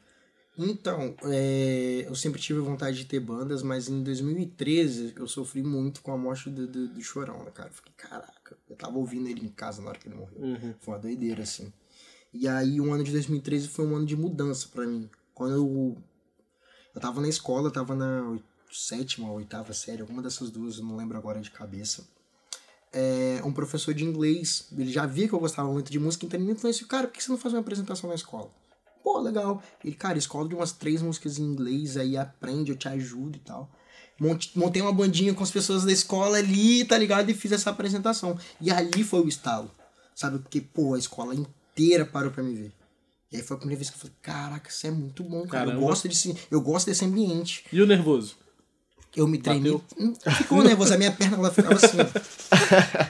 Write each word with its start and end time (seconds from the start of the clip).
Então, 0.58 1.16
é, 1.24 2.04
eu 2.06 2.14
sempre 2.14 2.42
tive 2.42 2.60
vontade 2.60 2.98
de 2.98 3.06
ter 3.06 3.22
bandas, 3.22 3.64
mas 3.64 3.88
em 3.88 4.04
2013 4.04 5.14
eu 5.16 5.26
sofri 5.26 5.64
muito 5.64 6.02
com 6.02 6.12
a 6.12 6.18
morte 6.18 6.50
do, 6.50 6.68
do, 6.68 6.90
do 6.90 7.02
Chorão, 7.02 7.46
né, 7.46 7.52
cara? 7.52 7.70
Eu 7.70 7.74
fiquei, 7.74 7.94
caraca, 7.96 8.58
eu 8.70 8.76
tava 8.76 8.98
ouvindo 8.98 9.30
ele 9.30 9.46
em 9.46 9.48
casa 9.48 9.82
na 9.82 9.88
hora 9.88 9.98
que 9.98 10.10
ele 10.10 10.16
morreu. 10.16 10.38
Foi 10.82 10.94
uma 10.94 11.00
doideira, 11.00 11.44
assim. 11.44 11.72
E 12.34 12.46
aí 12.46 12.82
o 12.82 12.92
ano 12.92 13.06
de 13.06 13.12
2013 13.14 13.70
foi 13.70 13.86
um 13.86 13.96
ano 13.96 14.06
de 14.06 14.18
mudança 14.18 14.68
pra 14.68 14.86
mim. 14.86 15.10
Quando 15.34 15.56
eu, 15.56 15.98
eu 16.94 17.00
tava 17.00 17.22
na 17.22 17.30
escola, 17.30 17.72
tava 17.72 17.96
na 17.96 18.38
sétima 18.70 19.30
ou 19.30 19.38
oitava 19.38 19.72
série, 19.72 20.02
alguma 20.02 20.22
dessas 20.22 20.52
duas, 20.52 20.78
eu 20.78 20.84
não 20.84 20.98
lembro 20.98 21.18
agora 21.18 21.40
de 21.40 21.52
cabeça. 21.52 22.06
É, 22.92 23.40
um 23.46 23.52
professor 23.54 23.94
de 23.94 24.04
inglês, 24.04 24.68
ele 24.76 24.92
já 24.92 25.06
via 25.06 25.28
que 25.28 25.34
eu 25.34 25.40
gostava 25.40 25.72
muito 25.72 25.92
de 25.92 26.00
música, 26.00 26.26
então 26.26 26.40
ele 26.40 26.48
me 26.48 26.54
influenciou, 26.54 26.88
cara, 26.90 27.08
por 27.08 27.14
que 27.16 27.24
você 27.24 27.30
não 27.32 27.38
faz 27.38 27.54
uma 27.54 27.60
apresentação 27.62 28.10
na 28.10 28.16
escola? 28.16 28.50
Pô, 29.04 29.20
legal. 29.20 29.62
Ele, 29.84 29.96
cara, 29.96 30.18
escola 30.18 30.48
de 30.50 30.56
umas 30.56 30.72
três 30.72 31.02
músicas 31.02 31.38
em 31.38 31.44
inglês, 31.44 31.98
aí 31.98 32.18
aprende, 32.18 32.72
eu 32.72 32.78
te 32.78 32.88
ajudo 32.88 33.38
e 33.38 33.40
tal. 33.40 33.70
Monte- 34.20 34.58
Montei 34.58 34.82
uma 34.82 34.92
bandinha 34.92 35.34
com 35.34 35.44
as 35.44 35.52
pessoas 35.52 35.86
da 35.86 35.92
escola 35.92 36.38
ali, 36.38 36.84
tá 36.84 36.98
ligado? 36.98 37.30
E 37.30 37.34
fiz 37.34 37.52
essa 37.52 37.70
apresentação. 37.70 38.38
E 38.60 38.70
ali 38.72 39.04
foi 39.04 39.22
o 39.22 39.28
estalo, 39.30 39.72
sabe? 40.16 40.40
Porque, 40.40 40.60
pô, 40.60 40.96
a 40.96 41.00
escola 41.00 41.34
inteira 41.36 42.06
parou 42.06 42.32
pra 42.32 42.44
me 42.44 42.54
ver. 42.56 42.74
E 43.32 43.38
aí 43.38 43.44
foi 43.44 43.56
a 43.56 43.60
primeira 43.60 43.78
vez 43.80 43.90
que 43.92 43.96
eu 43.96 44.00
falei, 44.02 44.16
caraca, 44.22 44.70
isso 44.70 44.88
é 44.88 44.92
muito 44.92 45.24
bom, 45.24 45.46
cara. 45.48 45.70
Eu 45.76 45.80
gosto, 45.80 46.08
desse, 46.08 46.36
eu 46.52 46.60
gosto 46.60 46.88
desse 46.88 47.06
ambiente. 47.06 47.64
E 47.72 47.80
o 47.82 47.86
nervoso? 47.86 48.36
Eu 49.16 49.28
me 49.28 49.38
tremi. 49.40 49.60
Bateu? 49.72 49.84
Hum, 50.00 50.14
Ficou 50.38 50.64
nervoso, 50.64 50.94
a 50.94 50.98
minha 50.98 51.12
perna 51.12 51.38
ela 51.38 51.52
ficava 51.52 51.76
assim. 51.76 51.98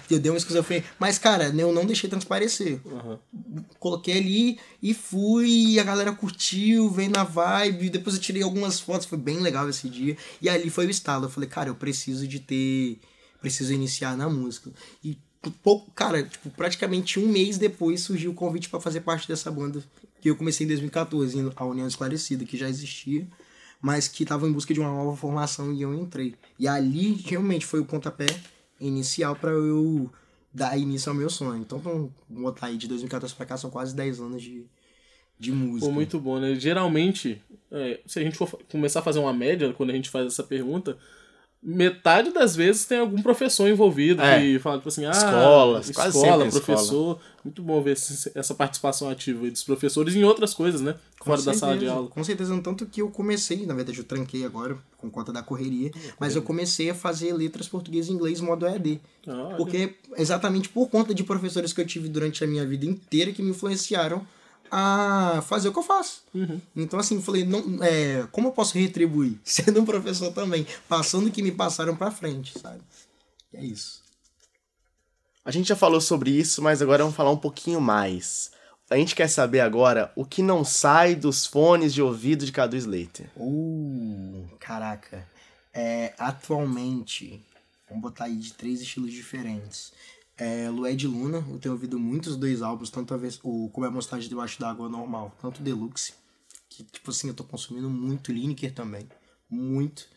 eu 0.10 0.20
dei 0.20 0.32
uma 0.32 0.38
esquizofrenia. 0.38 0.86
Mas, 0.98 1.18
cara, 1.20 1.54
eu 1.56 1.74
não 1.74 1.86
deixei 1.86 2.10
transparecer. 2.10 2.80
Coloquei 3.80 4.18
ali 4.18 4.60
e 4.82 4.94
fui, 4.94 5.78
a 5.80 5.84
galera 5.84 6.12
curtiu, 6.14 6.90
veio 6.90 7.10
na 7.12 7.24
vibe. 7.24 7.90
Depois 7.90 8.16
eu 8.16 8.22
tirei 8.22 8.42
algumas 8.42 8.80
fotos, 8.80 9.06
foi 9.08 9.18
bem 9.18 9.40
legal 9.40 9.68
esse 9.70 9.90
dia. 9.90 10.16
E 10.42 10.48
ali 10.50 10.70
foi 10.70 10.88
o 10.88 10.90
estalo. 10.90 11.26
Eu 11.26 11.30
falei, 11.30 11.50
cara, 11.50 11.70
eu 11.70 11.76
preciso 11.76 12.28
de 12.28 12.40
ter. 12.40 13.00
Preciso 13.42 13.74
iniciar 13.74 14.18
na 14.18 14.30
música. 14.30 14.72
E 15.04 15.18
pouco, 15.64 15.92
cara, 15.92 16.24
tipo, 16.24 16.50
praticamente 16.50 17.20
um 17.20 17.28
mês 17.28 17.58
depois 17.58 18.02
surgiu 18.02 18.32
o 18.32 18.34
convite 18.34 18.70
pra 18.70 18.80
fazer 18.80 19.02
parte 19.02 19.28
dessa 19.28 19.52
banda. 19.52 19.84
Que 20.22 20.30
eu 20.30 20.36
comecei 20.36 20.66
em 20.66 20.68
2014, 20.68 21.52
a 21.56 21.66
União 21.66 21.88
Esclarecida, 21.88 22.44
que 22.44 22.58
já 22.58 22.68
existia 22.68 23.26
mas 23.82 24.08
que 24.08 24.26
tava 24.26 24.48
em 24.48 24.52
busca 24.52 24.74
de 24.74 24.80
uma 24.80 24.90
nova 24.90 25.16
formação 25.16 25.74
e 25.74 25.82
eu 25.82 25.94
entrei. 25.94 26.36
E 26.58 26.68
ali 26.68 27.14
realmente 27.14 27.66
foi 27.66 27.80
o 27.80 27.86
pontapé 27.86 28.28
inicial 28.80 29.36
para 29.36 29.52
eu 29.52 30.10
dar 30.54 30.78
início 30.78 31.10
ao 31.10 31.16
meu 31.16 31.30
sonho. 31.30 31.62
Então, 31.62 31.80
vamos 31.80 32.12
botar 32.28 32.68
aí 32.68 32.78
de 32.78 32.88
2014 32.88 33.34
pra 33.36 33.46
cá, 33.46 33.58
são 33.58 33.70
quase 33.70 33.96
10 33.96 34.20
anos 34.20 34.42
de, 34.42 34.66
de 35.40 35.52
música. 35.52 35.88
Pô, 35.88 35.94
muito 35.94 36.20
bom, 36.20 36.40
né? 36.40 36.56
Geralmente, 36.56 37.42
é, 37.72 38.00
se 38.06 38.20
a 38.20 38.24
gente 38.24 38.38
for 38.38 38.50
começar 38.70 39.00
a 39.00 39.04
fazer 39.04 39.20
uma 39.20 39.34
média 39.34 39.74
quando 39.74 39.92
a 39.92 39.94
gente 39.94 40.10
faz 40.10 40.28
essa 40.28 40.44
pergunta, 40.44 40.98
metade 41.62 42.32
das 42.32 42.56
vezes 42.56 42.86
tem 42.86 43.00
algum 43.00 43.22
professor 43.22 43.68
envolvido 43.68 44.22
É. 44.22 44.40
que 44.40 44.60
fala, 44.60 44.78
tipo 44.78 44.88
assim, 44.88 45.06
ah, 45.06 45.12
Escolas, 45.12 45.92
quase 45.92 46.18
escola, 46.18 46.46
professor. 46.46 47.20
Muito 47.44 47.62
bom 47.62 47.82
ver 47.82 47.98
essa 48.36 48.54
participação 48.54 49.10
ativa 49.10 49.44
aí 49.46 49.52
dos 49.52 49.64
professores 49.64 50.16
em 50.16 50.24
outras 50.24 50.54
coisas, 50.54 50.80
né? 50.82 50.96
Com 51.20 51.26
Fora 51.26 51.42
da 51.42 51.54
sala 51.54 51.74
de 51.74 51.80
certeza, 51.80 51.94
aula. 51.98 52.10
Com 52.10 52.24
certeza, 52.24 52.56
no 52.56 52.62
tanto 52.62 52.86
que 52.86 53.02
eu 53.02 53.10
comecei, 53.10 53.66
na 53.66 53.74
verdade 53.74 53.98
eu 53.98 54.04
tranquei 54.06 54.46
agora, 54.46 54.78
por 55.00 55.10
conta 55.12 55.34
da 55.34 55.42
correria, 55.44 55.92
mas 56.20 56.36
eu 56.36 56.42
comecei 56.42 56.90
a 56.90 56.96
fazer 56.96 57.34
letras 57.34 57.68
português 57.68 58.08
e 58.08 58.12
inglês 58.12 58.40
modo 58.40 58.66
EAD. 58.66 59.02
Ah, 59.28 59.54
Porque 59.58 59.96
exatamente 60.18 60.70
por 60.70 60.90
conta 60.90 61.14
de 61.14 61.24
professores 61.24 61.74
que 61.74 61.82
eu 61.82 61.86
tive 61.86 62.08
durante 62.08 62.44
a 62.44 62.48
minha 62.48 62.66
vida 62.66 62.86
inteira 62.86 63.32
que 63.34 63.42
me 63.42 63.50
influenciaram 63.52 64.26
a 64.72 65.42
fazer 65.48 65.70
o 65.70 65.74
que 65.74 65.80
eu 65.80 65.84
faço. 65.84 66.24
Então, 66.76 67.00
assim, 67.00 67.16
eu 67.16 67.22
falei, 67.22 67.46
não, 67.46 67.84
é, 67.84 68.28
como 68.32 68.48
eu 68.48 68.52
posso 68.52 68.78
retribuir? 68.78 69.40
Sendo 69.44 69.82
um 69.82 69.86
professor 69.86 70.32
também, 70.32 70.66
passando 70.88 71.28
o 71.28 71.32
que 71.32 71.42
me 71.42 71.52
passaram 71.52 71.96
pra 71.96 72.12
frente, 72.12 72.58
sabe? 72.58 72.82
E 73.54 73.58
é 73.58 73.64
isso. 73.64 74.02
A 75.44 75.52
gente 75.52 75.70
já 75.70 75.76
falou 75.76 76.00
sobre 76.00 76.32
isso, 76.32 76.62
mas 76.62 76.82
agora 76.82 77.04
vamos 77.04 77.16
falar 77.16 77.32
um 77.32 77.38
pouquinho 77.38 77.82
mais. 77.82 78.52
A 78.90 78.96
gente 78.96 79.16
quer 79.16 79.28
saber 79.28 79.60
agora 79.60 80.12
o 80.16 80.26
que 80.26 80.42
não 80.42 80.64
sai 80.66 81.16
dos 81.16 81.46
fones 81.46 81.94
de 81.94 82.02
ouvido 82.02 82.46
de 82.46 82.52
Cadu 82.52 82.76
Slater. 82.76 83.30
Uh, 83.36 84.48
caraca. 84.60 85.28
É, 85.74 86.14
atualmente, 86.18 87.44
vamos 87.88 88.02
botar 88.02 88.26
aí 88.26 88.36
de 88.36 88.54
três 88.54 88.82
estilos 88.82 89.12
diferentes. 89.12 89.94
É, 90.40 90.70
Lué 90.70 90.96
de 90.96 91.06
Luna, 91.08 91.46
eu 91.50 91.60
tenho 91.60 91.74
ouvido 91.74 92.00
muitos 92.00 92.38
dois 92.38 92.62
álbuns, 92.62 92.90
tanto 92.90 93.14
a 93.14 93.18
vez, 93.18 93.40
o 93.44 93.70
Como 93.70 93.86
é 93.86 93.90
a 93.90 93.92
Mostagem 93.92 94.30
Debaixo 94.30 94.58
d'Água 94.60 94.88
normal, 94.88 95.36
tanto 95.42 95.60
o 95.60 95.64
Deluxe, 95.64 96.14
que 96.70 96.84
tipo 96.84 97.12
assim, 97.12 97.28
eu 97.28 97.34
tô 97.34 97.44
consumindo 97.44 97.90
muito 97.90 98.32
Lineker 98.32 98.74
também, 98.74 99.06
muito. 99.50 100.08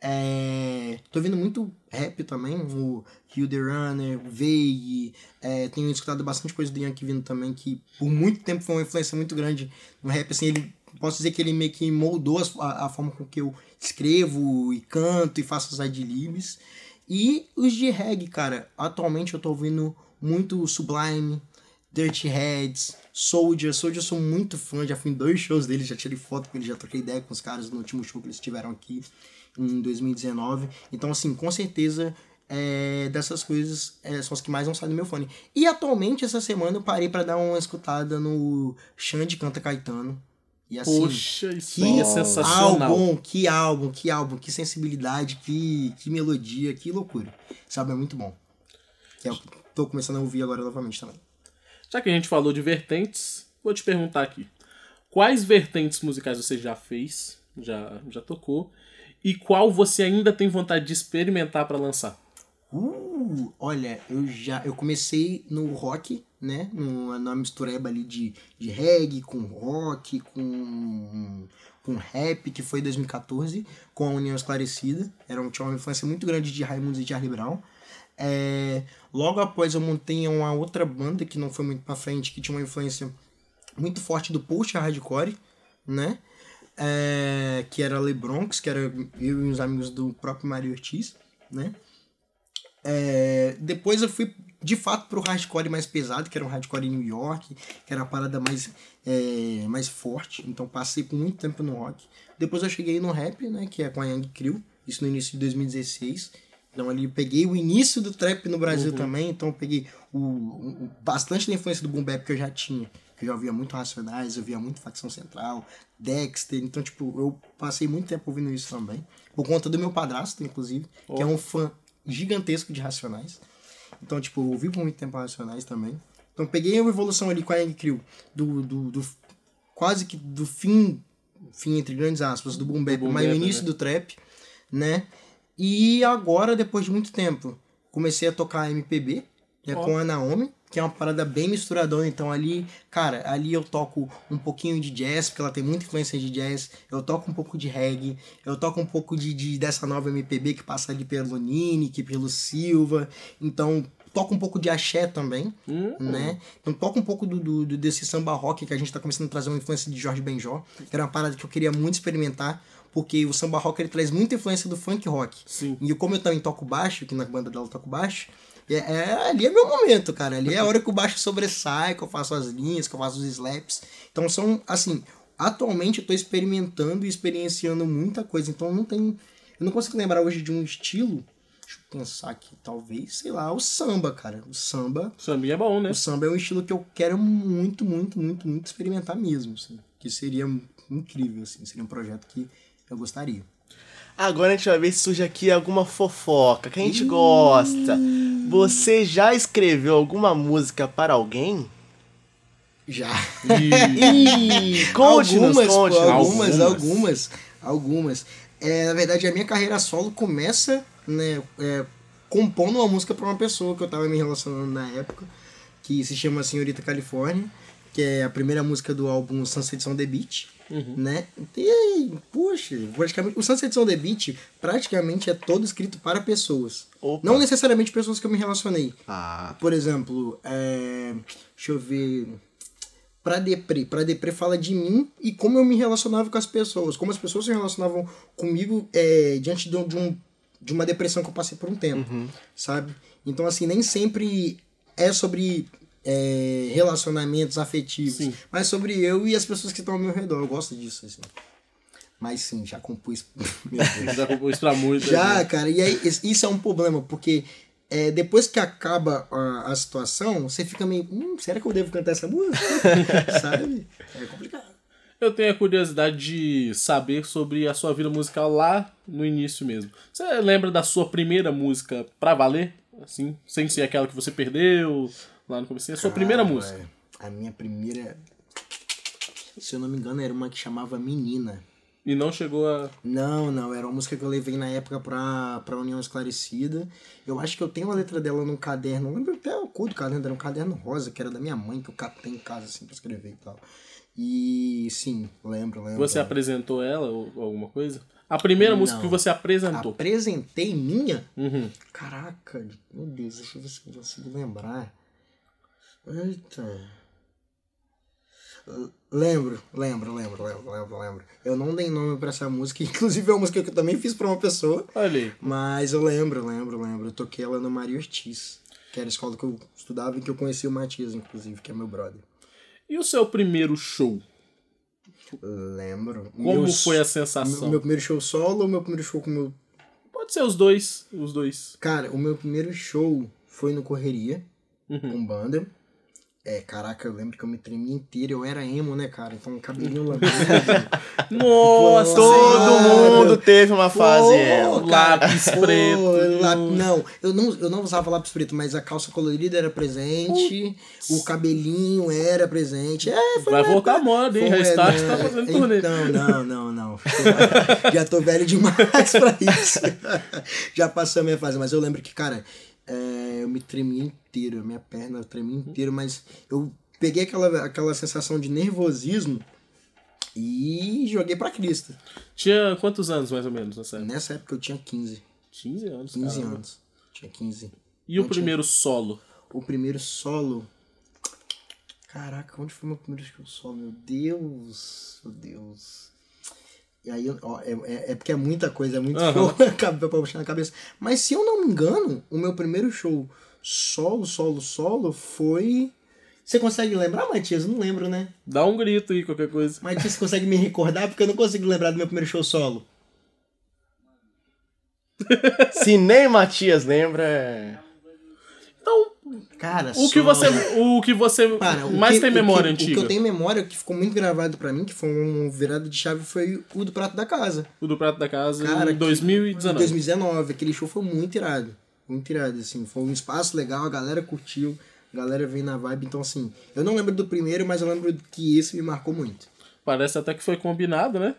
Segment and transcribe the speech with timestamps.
[0.00, 3.04] É, tô ouvindo muito rap também, o
[3.36, 8.08] Hugh the Runner, o é, tenho escutado bastante coisa do Yankee vindo também, que por
[8.10, 9.70] muito tempo foi uma influência muito grande
[10.02, 13.10] no rap, assim, ele, posso dizer que ele meio que moldou as- a, a forma
[13.12, 16.58] com que eu escrevo e canto e faço os adlibs.
[17.08, 21.40] E os de reggae, cara, atualmente eu tô ouvindo muito Sublime,
[21.90, 23.72] Dirty Heads, Soldier.
[23.72, 26.58] Soldier eu sou muito fã, já fui em dois shows deles, já tirei foto com
[26.58, 29.02] eles, já troquei ideia com os caras no último show que eles tiveram aqui
[29.58, 30.68] em 2019.
[30.92, 32.14] Então, assim, com certeza
[32.48, 35.28] é, dessas coisas é, são as que mais vão sair do meu fone.
[35.54, 40.20] E atualmente, essa semana, eu parei pra dar uma escutada no Xande Canta Caetano.
[40.70, 41.00] E assim.
[41.00, 42.90] Poxa, isso Que é sensacional.
[42.92, 47.32] álbum, que álbum, que álbum, que sensibilidade, que, que melodia, que loucura.
[47.68, 48.36] Sabe, é muito bom.
[49.20, 51.16] Que é o que eu tô começando a ouvir agora novamente também.
[51.90, 54.46] Já que a gente falou de vertentes, vou te perguntar aqui.
[55.10, 58.70] Quais vertentes musicais você já fez, já, já tocou,
[59.24, 62.20] e qual você ainda tem vontade de experimentar pra lançar?
[62.70, 66.70] Uh, olha, eu já eu comecei no rock, né?
[66.72, 71.46] No- Na mistureba ali de, de reggae com rock, com,
[71.82, 75.12] com rap, que foi em 2014, com a União Esclarecida.
[75.28, 77.58] Era, um- tinha uma influência muito grande de Raimundos e Charlie Brown.
[78.16, 78.82] É,
[79.14, 82.56] logo após eu montei uma outra banda que não foi muito pra frente, que tinha
[82.56, 83.12] uma influência
[83.76, 85.36] muito forte do post hardcore,
[85.86, 86.18] né?
[86.76, 91.14] É, que era Le Bronx, que era eu e os amigos do próprio Mario Ortiz,
[91.50, 91.74] né?
[92.84, 96.90] É, depois eu fui de fato pro hardcore mais pesado, que era um hardcore em
[96.90, 97.54] New York,
[97.86, 98.70] que era a parada mais,
[99.06, 100.44] é, mais forte.
[100.48, 102.06] Então passei por muito tempo no rock.
[102.38, 105.32] Depois eu cheguei no rap, né, que é com a Young Crew, isso no início
[105.32, 106.32] de 2016.
[106.72, 110.18] Então ali eu peguei o início do trap no Brasil também, então eu peguei o,
[110.18, 112.90] o- bastante da influência do boom bap que eu já tinha.
[113.20, 115.66] Eu já ouvia muito Racionais, eu via muito Facção Central,
[115.98, 119.04] Dexter, então tipo, eu passei muito tempo ouvindo isso também.
[119.34, 121.70] Por conta do meu padrasto, inclusive, que é um fã
[122.06, 123.40] gigantesco de Racionais.
[124.02, 126.00] Então, tipo, eu ouvi por muito tempo Racionais também.
[126.32, 128.00] Então peguei uma evolução ali com a Young Crew,
[128.34, 129.06] do, do, do
[129.74, 131.02] quase que do fim,
[131.52, 133.66] fim entre grandes aspas, do boom bap, mas o início né?
[133.66, 134.16] do trap,
[134.70, 135.06] né?
[135.58, 137.58] E agora, depois de muito tempo,
[137.90, 139.24] comecei a tocar MPB,
[139.66, 139.84] é Ó.
[139.84, 142.06] com a Naomi, que é uma parada bem misturadona.
[142.06, 146.18] Então ali, cara, ali eu toco um pouquinho de jazz, porque ela tem muita influência
[146.18, 146.70] de jazz.
[146.90, 150.54] Eu toco um pouco de reggae, eu toco um pouco de, de- dessa nova MPB
[150.54, 153.08] que passa ali pelo Nick, pelo Silva.
[153.40, 155.52] Então, toco um pouco de axé também,
[156.00, 156.38] né?
[156.60, 159.30] Então toco um pouco do- do- desse samba rock que a gente tá começando a
[159.30, 162.62] trazer uma influência de Jorge Benjó, que era uma parada que eu queria muito experimentar,
[162.92, 165.38] porque o samba rock ele traz muita influência do funk rock.
[165.46, 165.76] Sim.
[165.80, 168.28] E como eu também toco baixo, que na banda dela eu toco baixo,
[168.70, 170.36] é, é- ali é meu momento, cara.
[170.36, 172.98] Ali é a hora que o baixo sobressai, que eu faço as linhas, que eu
[172.98, 173.82] faço os slaps.
[174.12, 175.02] Então são, assim,
[175.38, 178.50] atualmente eu tô experimentando e experienciando muita coisa.
[178.50, 179.18] Então não tem.
[179.58, 181.24] Eu não consigo lembrar hoje de um estilo.
[181.62, 184.42] Deixa eu pensar aqui, talvez, sei lá, o samba, cara.
[184.48, 185.12] O samba.
[185.18, 185.90] O sambinha é bom, né?
[185.90, 189.78] O samba é um estilo que eu quero muito, muito, muito, muito experimentar mesmo, assim.
[189.98, 190.46] Que seria
[190.90, 191.64] incrível, assim.
[191.66, 192.48] Seria um projeto que
[192.88, 193.44] eu gostaria.
[194.18, 197.96] Agora a gente vai ver se surge aqui alguma fofoca que a gente gosta.
[198.50, 201.70] Você já escreveu alguma música para alguém?
[202.88, 203.08] Já.
[203.60, 206.08] Ih, conte-nos, algumas, pô, conte-nos.
[206.08, 206.60] algumas, Algumas.
[206.60, 207.30] algumas,
[207.62, 208.26] algumas.
[208.60, 211.84] É, na verdade, a minha carreira solo começa, né, é,
[212.28, 215.24] compondo uma música para uma pessoa que eu tava me relacionando na época,
[215.84, 217.44] que se chama Senhorita Califórnia,
[217.98, 220.46] que é a primeira música do álbum Sunset on the Beach,
[220.96, 221.26] né?
[221.56, 226.86] E aí, puxa, praticamente, o Sunset on the Beach praticamente é todo escrito para pessoas.
[227.00, 227.26] Opa.
[227.28, 228.94] Não necessariamente pessoas que eu me relacionei.
[229.08, 231.12] Ah, Por exemplo, é,
[231.56, 232.28] deixa eu ver.
[233.24, 233.84] Pra Depre.
[233.84, 236.96] Pra Depre fala de mim e como eu me relacionava com as pessoas.
[236.96, 240.16] Como as pessoas se relacionavam comigo é, diante de, um- de um,
[240.62, 242.08] de uma depressão que eu passei por um tempo.
[242.54, 242.94] Sabe?
[243.26, 244.58] Então, assim, nem sempre
[244.96, 245.66] é sobre
[246.10, 248.14] é, relacionamentos afetivos.
[248.14, 248.32] Sim.
[248.50, 250.40] Mas sobre eu e as pessoas que estão ao meu redor.
[250.40, 251.20] Eu gosto disso, assim.
[252.18, 253.26] Mas sim, já compus.
[254.16, 255.06] Já compôs pra muito.
[255.06, 255.44] Já, né?
[255.44, 257.44] cara, e aí isso é um problema, porque
[257.88, 261.92] é, depois que acaba a, a situação, você fica meio, hum, será que eu devo
[261.92, 262.58] cantar essa música?
[263.40, 263.86] Sabe?
[264.20, 264.66] É complicado.
[265.20, 269.90] Eu tenho a curiosidade de saber sobre a sua vida musical lá no início mesmo.
[270.12, 272.72] Você lembra da sua primeira música pra valer?
[273.02, 275.08] Assim, sem ser aquela que você perdeu
[275.48, 275.92] lá no começo.
[275.92, 276.88] A sua primeira música.
[277.18, 278.18] A minha primeira.
[279.58, 281.62] Se eu não me engano, era uma que chamava Menina.
[282.06, 282.90] E não chegou a.
[283.04, 286.88] Não, não, era uma música que eu levei na época pra, pra União Esclarecida.
[287.26, 289.88] Eu acho que eu tenho a letra dela num caderno, não lembro até o cor
[289.88, 292.38] do caderno, era um caderno rosa, que era da minha mãe, que eu catei em
[292.38, 293.58] casa assim pra escrever e tal.
[294.16, 295.98] E sim, lembro, lembro.
[295.98, 298.00] Você apresentou ela ou alguma coisa?
[298.28, 299.04] A primeira música Não.
[299.04, 299.92] que você apresentou.
[299.92, 301.24] Apresentei minha?
[301.36, 301.70] Uhum.
[301.92, 304.92] Caraca, meu Deus, deixa eu ver se eu consigo lembrar.
[306.08, 306.88] Eita.
[309.10, 311.24] Lembro, lembro, lembro, lembro, lembro, lembro.
[311.44, 314.12] Eu não dei nome pra essa música, inclusive é uma música que eu também fiz
[314.12, 314.84] pra uma pessoa.
[314.94, 315.34] Olha.
[315.40, 317.06] Mas eu lembro, lembro, lembro.
[317.08, 318.60] Eu toquei ela no Maria Ortiz,
[318.92, 321.70] que era a escola que eu estudava e que eu conheci o Matias, inclusive, que
[321.70, 322.20] é meu brother.
[322.88, 324.20] E o seu primeiro show?
[325.42, 326.30] Lembro.
[326.36, 327.68] Como Meu- foi a Meu, sensação?
[327.70, 329.52] meu primeiro show solo ou meu primeiro show com meu.
[330.12, 331.06] Pode ser os dois.
[331.12, 331.76] Os dois.
[331.80, 334.44] Cara, o meu primeiro show foi no Correria,
[334.88, 335.00] Uhum.
[335.00, 335.66] com banda.
[336.50, 338.32] É, caraca, eu lembro que eu me tremi inteiro.
[338.32, 339.34] Eu era emo, né, cara?
[339.34, 340.32] Então, cabelinho lambido.
[341.30, 342.14] Nossa!
[342.14, 344.32] Todo mundo teve uma fase.
[344.64, 346.40] Pô, lápis Pô, preto.
[346.40, 350.74] lá- não, eu não, eu não usava lápis preto, mas a calça colorida era presente,
[351.10, 353.10] o cabelinho era presente.
[353.10, 354.48] É, foi Vai uma voltar a moda, hein?
[354.48, 355.06] Restart né?
[355.06, 355.78] tá fazendo turnê.
[355.80, 357.00] Então, não, não, não.
[357.92, 358.74] Já tô velho demais
[359.12, 359.80] pra isso.
[360.74, 362.42] Já passou a minha fase, mas eu lembro que, cara,
[362.88, 368.40] é, eu me tremi inteiro, minha perna tremia inteiro, mas eu peguei aquela, aquela sensação
[368.40, 369.40] de nervosismo
[370.34, 371.94] e joguei pra Cristo.
[372.34, 374.12] Tinha quantos anos, mais ou menos, nessa época?
[374.12, 375.22] Nessa época eu tinha 15.
[375.50, 376.12] 15 anos.
[376.14, 376.54] 15 caramba.
[376.56, 376.78] anos.
[377.12, 377.72] Tinha 15.
[378.08, 379.20] E o Não primeiro solo?
[379.52, 380.66] O primeiro solo.
[382.08, 383.76] Caraca, onde foi meu primeiro solo?
[383.76, 385.20] Meu Deus.
[385.24, 386.10] Meu Deus.
[387.08, 389.32] E aí, ó, é, é, é porque é muita coisa, é muito Aham.
[389.32, 390.72] show pra puxar na cabeça.
[391.00, 393.26] Mas se eu não me engano, o meu primeiro show
[393.62, 395.90] solo, solo, solo foi.
[396.44, 397.62] Você consegue lembrar, Matias?
[397.62, 398.28] Eu não lembro, né?
[398.46, 399.80] Dá um grito aí, qualquer coisa.
[399.80, 401.08] Matias, você consegue me recordar?
[401.08, 402.86] Porque eu não consigo lembrar do meu primeiro show solo.
[405.72, 407.82] Se nem Matias lembra.
[409.58, 410.24] Cara, o que solo.
[410.24, 413.00] você, o que você Cara, o mais que- tem o que- memória O que antiga?
[413.00, 416.24] eu tenho memória, que ficou muito gravado pra mim, que foi uma virada de chave,
[416.24, 417.66] foi o do Prato da Casa.
[417.80, 419.78] O do Prato da Casa Cara, em 2019.
[419.78, 420.52] 2019.
[420.52, 421.74] Aquele show foi muito irado.
[422.08, 422.86] Muito irado, assim.
[422.86, 424.78] Foi um espaço legal, a galera curtiu,
[425.12, 426.06] a galera veio na vibe.
[426.06, 429.46] Então, assim, eu não lembro do primeiro, mas eu lembro que esse me marcou muito.
[429.84, 431.34] Parece até que foi combinado, né?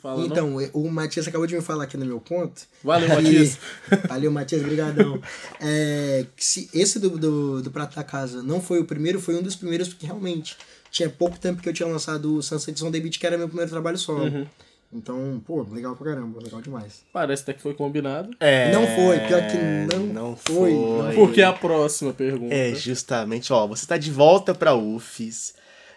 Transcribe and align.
Fala, 0.00 0.18
não? 0.18 0.26
então, 0.26 0.56
o 0.72 0.90
Matias 0.90 1.28
acabou 1.28 1.46
de 1.46 1.54
me 1.54 1.60
falar 1.60 1.84
aqui 1.84 1.96
no 1.96 2.06
meu 2.06 2.20
ponto. 2.20 2.62
Valeu, 2.82 3.08
Matias. 3.08 3.58
Valeu, 4.08 4.30
Matias, 4.30 4.62
brigadão. 4.62 5.20
É, 5.62 6.24
se 6.36 6.70
esse 6.72 6.98
do, 6.98 7.10
do, 7.10 7.62
do 7.62 7.70
Prato 7.70 7.94
da 7.94 8.02
Casa 8.02 8.42
não 8.42 8.62
foi 8.62 8.80
o 8.80 8.84
primeiro, 8.84 9.20
foi 9.20 9.36
um 9.36 9.42
dos 9.42 9.54
primeiros, 9.54 9.88
porque 9.88 10.06
realmente 10.06 10.56
tinha 10.90 11.08
pouco 11.08 11.38
tempo 11.38 11.60
que 11.60 11.68
eu 11.68 11.72
tinha 11.72 11.88
lançado 11.88 12.36
o 12.36 12.42
Sunset 12.42 12.82
on 12.82 12.90
the 12.90 12.98
Beach, 12.98 13.18
que 13.18 13.26
era 13.26 13.36
meu 13.36 13.46
primeiro 13.46 13.70
trabalho 13.70 13.98
solo. 13.98 14.24
Uhum. 14.24 14.46
Então, 14.92 15.40
pô, 15.46 15.62
legal 15.70 15.94
pra 15.94 16.12
caramba, 16.12 16.42
legal 16.42 16.60
demais. 16.60 17.04
Parece 17.12 17.42
até 17.42 17.52
que 17.52 17.62
foi 17.62 17.74
combinado. 17.74 18.30
É, 18.40 18.72
Não 18.72 18.86
foi, 18.86 19.20
pior 19.20 19.46
que 19.46 19.56
não 20.12 20.36
foi, 20.36 20.72
não 20.72 21.14
Porque 21.14 21.42
a 21.42 21.52
próxima 21.52 22.12
pergunta. 22.12 22.52
É, 22.52 22.74
justamente, 22.74 23.52
ó, 23.52 23.66
você 23.66 23.86
tá 23.86 23.96
de 23.96 24.10
volta 24.10 24.52
pra 24.52 24.74
UFES 24.74 25.54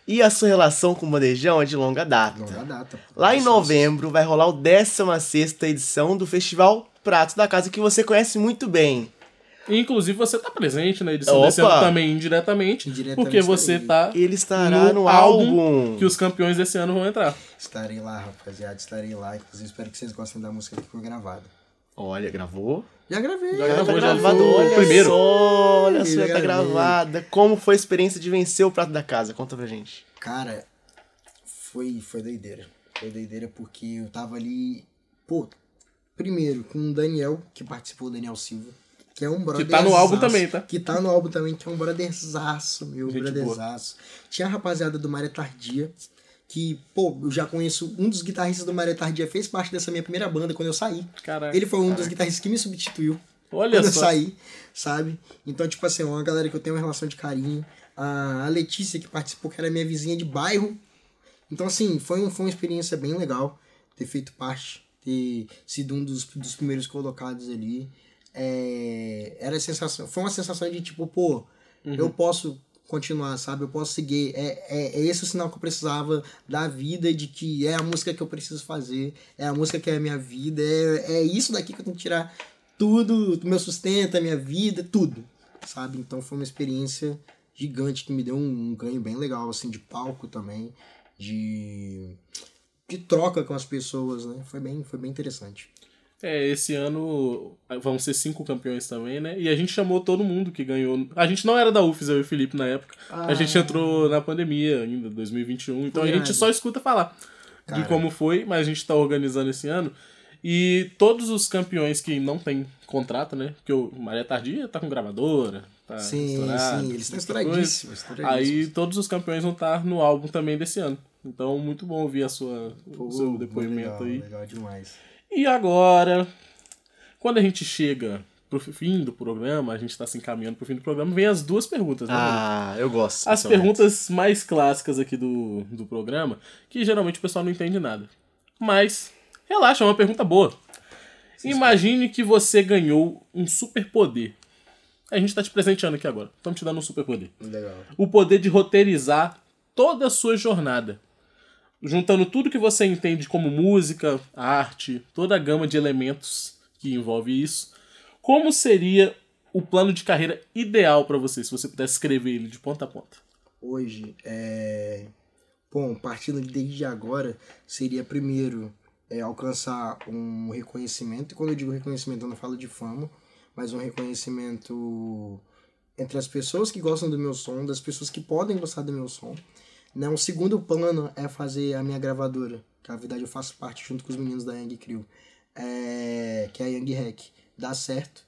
e 0.08 0.22
a 0.22 0.30
sua 0.30 0.48
relação 0.48 0.94
com 0.94 1.06
o 1.06 1.10
Bandejão 1.10 1.62
é 1.62 1.66
de 1.66 1.76
longa 1.76 2.04
data. 2.04 2.40
Longa 2.40 2.64
data. 2.64 3.00
Lá 3.16 3.36
em 3.36 3.42
novembro 3.42 4.10
vai 4.10 4.24
rolar 4.24 4.48
o 4.48 4.54
16ª 4.54 5.64
edição 5.68 6.18
do 6.18 6.26
Festival 6.28 6.88
Pratos 7.04 7.36
da 7.36 7.48
Casa, 7.48 7.70
que 7.70 7.80
você 7.80 8.04
conhece 8.04 8.38
muito 8.38 8.68
bem. 8.68 9.12
Inclusive, 9.70 10.18
você 10.18 10.38
tá 10.38 10.52
presente 10.52 11.04
na 11.06 11.14
edição 11.14 11.38
Opa! 11.38 11.46
desse 11.46 11.62
ano 11.62 11.80
também, 11.80 12.12
indiretamente. 12.12 12.90
Indiretamente 12.90 13.24
porque 13.24 13.42
você 13.42 13.76
estarei. 13.76 14.12
tá 14.12 14.18
Ele 14.18 14.36
estará 14.36 14.86
no, 14.86 14.94
no 14.94 15.08
álbum. 15.08 15.62
álbum 15.62 15.98
que 15.98 16.04
os 16.04 16.18
campeões 16.18 16.58
desse 16.58 16.78
ano 16.78 16.94
vão 16.94 17.08
entrar. 17.08 17.34
Estarei 17.58 18.00
lá, 18.02 18.20
rapaziada, 18.20 18.76
estarei 18.76 19.16
lá. 19.16 19.38
Inclusive, 19.38 19.70
espero 19.70 19.90
que 19.90 19.98
vocês 19.98 20.12
gostem 20.12 20.42
da 20.42 20.52
música 20.52 20.76
que 20.76 20.88
foi 20.90 21.00
gravada. 21.00 21.44
Olha, 21.96 22.30
gravou? 22.30 22.84
Já 23.14 23.22
gravei. 23.22 23.58
Já 23.58 23.68
Já 23.68 23.86
tá 23.86 23.94
gravado, 23.94 24.44
olha 24.44 24.76
primeiro. 24.76 25.10
só, 25.10 25.84
olha 25.84 26.04
só, 26.04 26.12
Já 26.12 26.28
já 26.28 26.34
tá 26.34 26.40
gravada. 26.40 27.28
Como 27.30 27.56
foi 27.56 27.76
a 27.76 27.78
experiência 27.78 28.20
de 28.20 28.28
vencer 28.30 28.66
o 28.66 28.72
Prato 28.72 28.92
da 28.92 29.04
Casa? 29.04 29.34
Conta 29.36 29.56
pra 29.56 29.68
gente. 29.68 30.04
Cara, 30.20 30.66
foi, 31.46 32.02
foi 32.02 32.24
doideira. 32.24 32.66
Foi 33.00 33.12
doideira 33.12 33.48
porque 33.48 33.86
eu 33.86 34.10
tava 34.10 34.36
ali. 34.36 34.84
Pô, 35.28 35.48
primeiro 36.18 36.64
com 36.64 36.80
o 36.90 36.94
Daniel, 36.94 37.40
que 37.54 37.64
participou, 37.64 38.08
o 38.08 38.12
Daniel 38.12 38.36
Silva. 38.36 38.72
Que 39.14 39.26
é 39.26 39.30
um 39.30 39.44
brother. 39.44 39.68
tá 39.68 39.84
no 39.84 39.96
álbum 39.96 40.18
também, 40.18 40.48
tá? 40.48 40.62
Que 40.62 40.80
tá 40.80 41.00
no 41.00 41.08
álbum 41.08 41.30
também, 41.30 41.56
que 41.56 41.70
é 41.70 41.72
um 41.72 41.78
brotherzaço, 41.78 42.88
meu 42.88 43.12
Gente 43.12 43.22
brotherzaço. 43.22 43.96
Tinha 44.28 44.48
a 44.48 44.50
rapaziada 44.52 44.98
do 44.98 45.08
Maré 45.08 45.30
Tardia, 45.30 45.92
que, 46.48 46.80
pô, 46.94 47.18
eu 47.24 47.32
já 47.32 47.46
conheço 47.46 47.96
um 47.98 48.10
dos 48.10 48.22
guitarristas 48.22 48.66
do 48.66 48.74
Maré 48.74 48.94
Tardia, 48.94 49.28
fez 49.28 49.48
parte 49.48 49.72
dessa 49.72 49.90
minha 49.90 50.04
primeira 50.04 50.30
banda 50.30 50.54
quando 50.54 50.68
eu 50.68 50.74
saí. 50.74 51.06
Caraca. 51.24 51.56
Ele 51.56 51.66
foi 51.66 51.80
um 51.80 51.94
dos 51.94 52.08
guitarristas 52.08 52.42
que 52.42 52.50
me 52.50 52.58
substituiu 52.58 53.20
Olha 53.52 53.80
quando 53.80 53.86
eu 53.86 53.92
só. 53.92 54.02
saí, 54.02 54.36
sabe? 54.74 55.20
Então, 55.46 55.68
tipo 55.68 55.86
assim, 55.86 56.04
é 56.04 56.06
uma 56.06 56.24
galera 56.24 56.50
que 56.50 56.56
eu 56.56 56.60
tenho 56.60 56.76
uma 56.76 56.82
relação 56.82 57.08
de 57.08 57.16
carinho. 57.16 57.66
A 57.96 58.48
Letícia, 58.50 59.00
que 59.00 59.08
participou, 59.08 59.50
que 59.50 59.60
era 59.60 59.70
minha 59.70 59.86
vizinha 59.86 60.18
de 60.18 60.26
bairro. 60.26 60.78
Então, 61.52 61.68
assim, 61.68 62.00
foi, 62.00 62.22
um, 62.22 62.30
foi 62.30 62.46
uma 62.46 62.50
experiência 62.50 62.98
bem 62.98 63.16
legal 63.16 63.60
ter 63.96 64.06
feito 64.06 64.34
parte, 64.34 64.84
ter 65.04 65.48
sido 65.66 65.94
um 65.94 66.04
dos, 66.04 66.24
dos 66.26 66.56
primeiros 66.56 66.88
colocados 66.88 67.50
ali. 67.50 67.90
É, 68.34 69.38
era 69.40 69.60
sensação, 69.60 70.08
foi 70.08 70.24
uma 70.24 70.30
sensação 70.32 70.70
de 70.70 70.82
tipo, 70.82 71.06
pô, 71.06 71.46
eu 71.86 72.10
posso 72.10 72.60
continuar, 72.88 73.38
sabe? 73.38 73.64
Eu 73.64 73.70
posso 73.70 73.94
seguir. 73.94 74.34
É, 74.36 74.66
é, 74.68 75.00
é 75.00 75.06
esse 75.06 75.24
o 75.24 75.28
sinal 75.28 75.50
que 75.50 75.56
eu 75.56 75.60
precisava 75.60 76.24
da 76.48 76.68
vida, 76.68 77.14
de 77.14 77.28
que 77.28 77.66
é 77.66 77.76
a 77.76 77.84
música 77.84 78.14
que 78.14 78.22
eu 78.22 78.28
preciso 78.28 78.64
fazer, 78.64 79.14
é 79.38 79.48
a 79.48 79.54
música 79.54 79.80
que 79.80 79.90
é 79.90 79.96
a 79.96 80.00
minha 80.00 80.18
vida, 80.18 80.62
é, 80.62 81.14
é 81.14 81.24
isso 81.24 81.52
daqui 81.52 81.74
que 81.74 81.82
eu 81.82 81.86
tenho 81.86 81.96
que 81.96 82.02
tirar 82.04 82.36
tudo, 82.78 83.38
do 83.38 83.48
meu 83.48 83.60
sustento, 83.60 84.18
a 84.18 84.22
minha 84.22 84.38
vida, 84.38 84.84
tudo, 84.84 85.24
sabe? 85.66 85.98
Então 85.98 86.22
foi 86.22 86.38
uma 86.38 86.44
experiência 86.44 87.20
gigante 87.56 88.04
que 88.04 88.12
me 88.12 88.24
deu 88.24 88.36
um, 88.36 88.72
um 88.72 88.76
ganho 88.76 89.00
bem 89.00 89.16
legal, 89.16 89.50
assim, 89.50 89.70
de 89.70 89.80
palco 89.80 90.28
também, 90.28 90.74
de, 91.18 92.16
de 92.88 92.98
troca 92.98 93.44
com 93.44 93.54
as 93.54 93.66
pessoas, 93.66 94.26
né? 94.26 94.44
Foi 94.46 94.60
bem, 94.60 94.84
foi 94.84 95.00
bem 95.00 95.12
interessante. 95.12 95.70
É, 96.24 96.48
esse 96.48 96.74
ano 96.74 97.58
vão 97.82 98.00
ser 98.00 98.14
cinco 98.14 98.46
campeões 98.46 98.88
também, 98.88 99.20
né? 99.20 99.38
E 99.38 99.50
a 99.50 99.56
gente 99.58 99.74
chamou 99.74 100.00
todo 100.00 100.24
mundo 100.24 100.54
que 100.54 100.64
ganhou. 100.64 101.06
A 101.18 101.28
gente 101.28 101.46
não 101.46 101.58
era 101.60 101.70
da 101.70 101.82
UFES, 101.82 102.08
eu 102.08 102.20
e 102.20 102.22
o 102.22 102.24
Felipe 102.24 102.56
na 102.56 102.66
época. 102.66 102.96
A 103.10 103.34
gente 103.34 103.58
entrou 103.58 104.08
na 104.08 104.22
pandemia 104.22 104.84
ainda, 104.84 105.10
2021. 105.10 105.86
Então 105.86 106.02
a 106.02 106.08
gente 106.08 106.34
só 106.34 106.50
escuta 106.50 106.80
falar 106.80 107.14
de 107.68 107.74
Cara. 107.74 107.86
como 107.86 108.10
foi, 108.10 108.46
mas 108.46 108.62
a 108.62 108.64
gente 108.64 108.88
tá 108.88 108.96
organizando 108.96 109.50
esse 109.50 109.68
ano. 109.68 109.92
E 110.42 110.92
todos 110.98 111.30
os 111.30 111.46
campeões 111.46 112.00
que 112.00 112.18
não 112.22 112.40
tem 112.40 112.66
contrato, 112.88 113.36
né? 113.36 113.54
Porque 113.58 113.74
o 113.74 113.92
Maria 113.98 114.24
Tardia 114.24 114.68
tá 114.68 114.80
com 114.80 114.88
gravadora, 114.88 115.66
tá 115.86 116.00
Sim, 116.00 116.38
sim, 116.38 116.90
eles 116.90 117.12
estão 117.12 117.44
coisa. 117.44 117.62
estouradíssimos. 117.62 118.06
Aí 118.24 118.68
todos 118.68 118.98
os 118.98 119.10
campeões 119.10 119.44
vão 119.44 119.52
estar 119.52 119.86
no 119.86 120.02
álbum 120.02 120.30
também 120.30 120.58
desse 120.58 120.80
ano. 120.80 120.98
Então, 121.26 121.58
muito 121.60 121.86
bom 121.86 122.02
ouvir 122.02 122.24
a 122.24 122.30
sua, 122.30 122.74
o 122.98 123.12
seu 123.12 123.32
Pô, 123.32 123.38
depoimento 123.38 124.04
legal, 124.04 124.04
aí. 124.04 124.20
Legal 124.20 124.46
demais. 124.46 124.96
E 125.36 125.46
agora, 125.46 126.28
quando 127.20 127.40
a 127.40 127.42
gente 127.42 127.66
chega 127.66 128.24
pro 128.50 128.60
fim 128.60 129.04
do 129.04 129.12
programa, 129.12 129.74
a 129.74 129.78
gente 129.78 129.98
tá 129.98 130.06
se 130.06 130.18
encaminhando 130.18 130.58
pro 130.58 130.66
fim 130.66 130.76
do 130.76 130.82
programa, 130.82 131.14
vem 131.14 131.26
as 131.26 131.42
duas 131.42 131.66
perguntas, 131.66 132.08
né? 132.08 132.14
Bruno? 132.14 132.30
Ah, 132.30 132.76
eu 132.78 132.90
gosto. 132.90 133.28
As 133.28 133.44
perguntas 133.44 134.10
mais 134.10 134.44
clássicas 134.44 135.00
aqui 135.00 135.18
do, 135.18 135.64
do 135.72 135.86
programa, 135.86 136.38
que 136.70 136.86
geralmente 136.86 137.18
o 137.18 137.22
pessoal 137.22 137.44
não 137.44 137.52
entende 137.52 137.80
nada. 137.80 138.08
Mas, 138.60 139.12
relaxa, 139.50 139.84
é 139.84 139.88
uma 139.88 139.96
pergunta 139.96 140.24
boa. 140.24 140.54
Imagine 141.44 142.10
que 142.10 142.24
você 142.24 142.62
ganhou 142.62 143.26
um 143.34 143.48
superpoder. 143.48 144.34
A 145.12 145.18
gente 145.18 145.34
tá 145.36 145.44
te 145.44 145.50
presenteando 145.50 145.96
aqui 145.96 146.08
agora. 146.08 146.30
Estamos 146.38 146.58
te 146.58 146.66
dando 146.66 146.78
um 146.78 146.82
superpoder. 146.82 147.30
Legal. 147.42 147.76
O 147.98 148.08
poder 148.08 148.40
de 148.40 148.50
roteirizar 148.50 149.42
toda 149.76 150.08
a 150.08 150.10
sua 150.10 150.38
jornada. 150.38 151.00
Juntando 151.84 152.26
tudo 152.26 152.50
que 152.50 152.58
você 152.58 152.86
entende 152.86 153.28
como 153.28 153.52
música, 153.52 154.18
arte, 154.34 155.06
toda 155.14 155.36
a 155.36 155.40
gama 155.40 155.68
de 155.68 155.76
elementos 155.76 156.56
que 156.80 156.94
envolve 156.94 157.44
isso. 157.44 157.74
Como 158.22 158.54
seria 158.54 159.14
o 159.52 159.62
plano 159.62 159.92
de 159.92 160.06
carreira 160.06 160.42
ideal 160.56 161.06
pra 161.06 161.18
você, 161.18 161.44
se 161.44 161.52
você 161.52 161.68
pudesse 161.68 161.94
escrever 161.94 162.36
ele 162.36 162.48
de 162.48 162.58
ponta 162.58 162.86
a 162.86 162.88
ponta? 162.88 163.18
Hoje, 163.62 164.16
é... 164.24 165.08
Bom, 165.70 165.94
partindo 165.96 166.40
desde 166.40 166.86
agora, 166.86 167.38
seria 167.68 168.04
primeiro 168.04 168.74
é, 169.10 169.20
alcançar 169.20 169.98
um 170.08 170.52
reconhecimento. 170.52 171.34
E 171.34 171.36
quando 171.36 171.50
eu 171.50 171.56
digo 171.56 171.72
reconhecimento, 171.72 172.24
eu 172.24 172.30
não 172.30 172.36
falo 172.38 172.56
de 172.56 172.68
fama, 172.68 173.10
mas 173.56 173.74
um 173.74 173.78
reconhecimento 173.78 175.40
entre 175.98 176.18
as 176.18 176.28
pessoas 176.28 176.72
que 176.72 176.80
gostam 176.80 177.10
do 177.10 177.20
meu 177.20 177.34
som, 177.34 177.66
das 177.66 177.80
pessoas 177.80 178.10
que 178.10 178.22
podem 178.22 178.58
gostar 178.58 178.84
do 178.84 178.94
meu 178.94 179.10
som. 179.10 179.36
Né? 179.96 180.10
Um 180.10 180.18
segundo 180.18 180.60
plano 180.60 181.12
é 181.16 181.28
fazer 181.28 181.76
a 181.76 181.84
minha 181.84 182.00
gravadora, 182.00 182.64
que 182.82 182.90
na 182.90 182.96
verdade 182.96 183.22
eu 183.22 183.28
faço 183.28 183.56
parte 183.58 183.88
junto 183.88 184.04
com 184.04 184.12
os 184.12 184.18
meninos 184.18 184.44
da 184.44 184.54
Young 184.54 184.78
Crew, 184.78 185.06
é... 185.56 186.50
que 186.54 186.64
é 186.64 186.66
a 186.66 186.70
Young 186.70 186.94
Hack. 186.94 187.20
Dá 187.58 187.74
certo. 187.74 188.24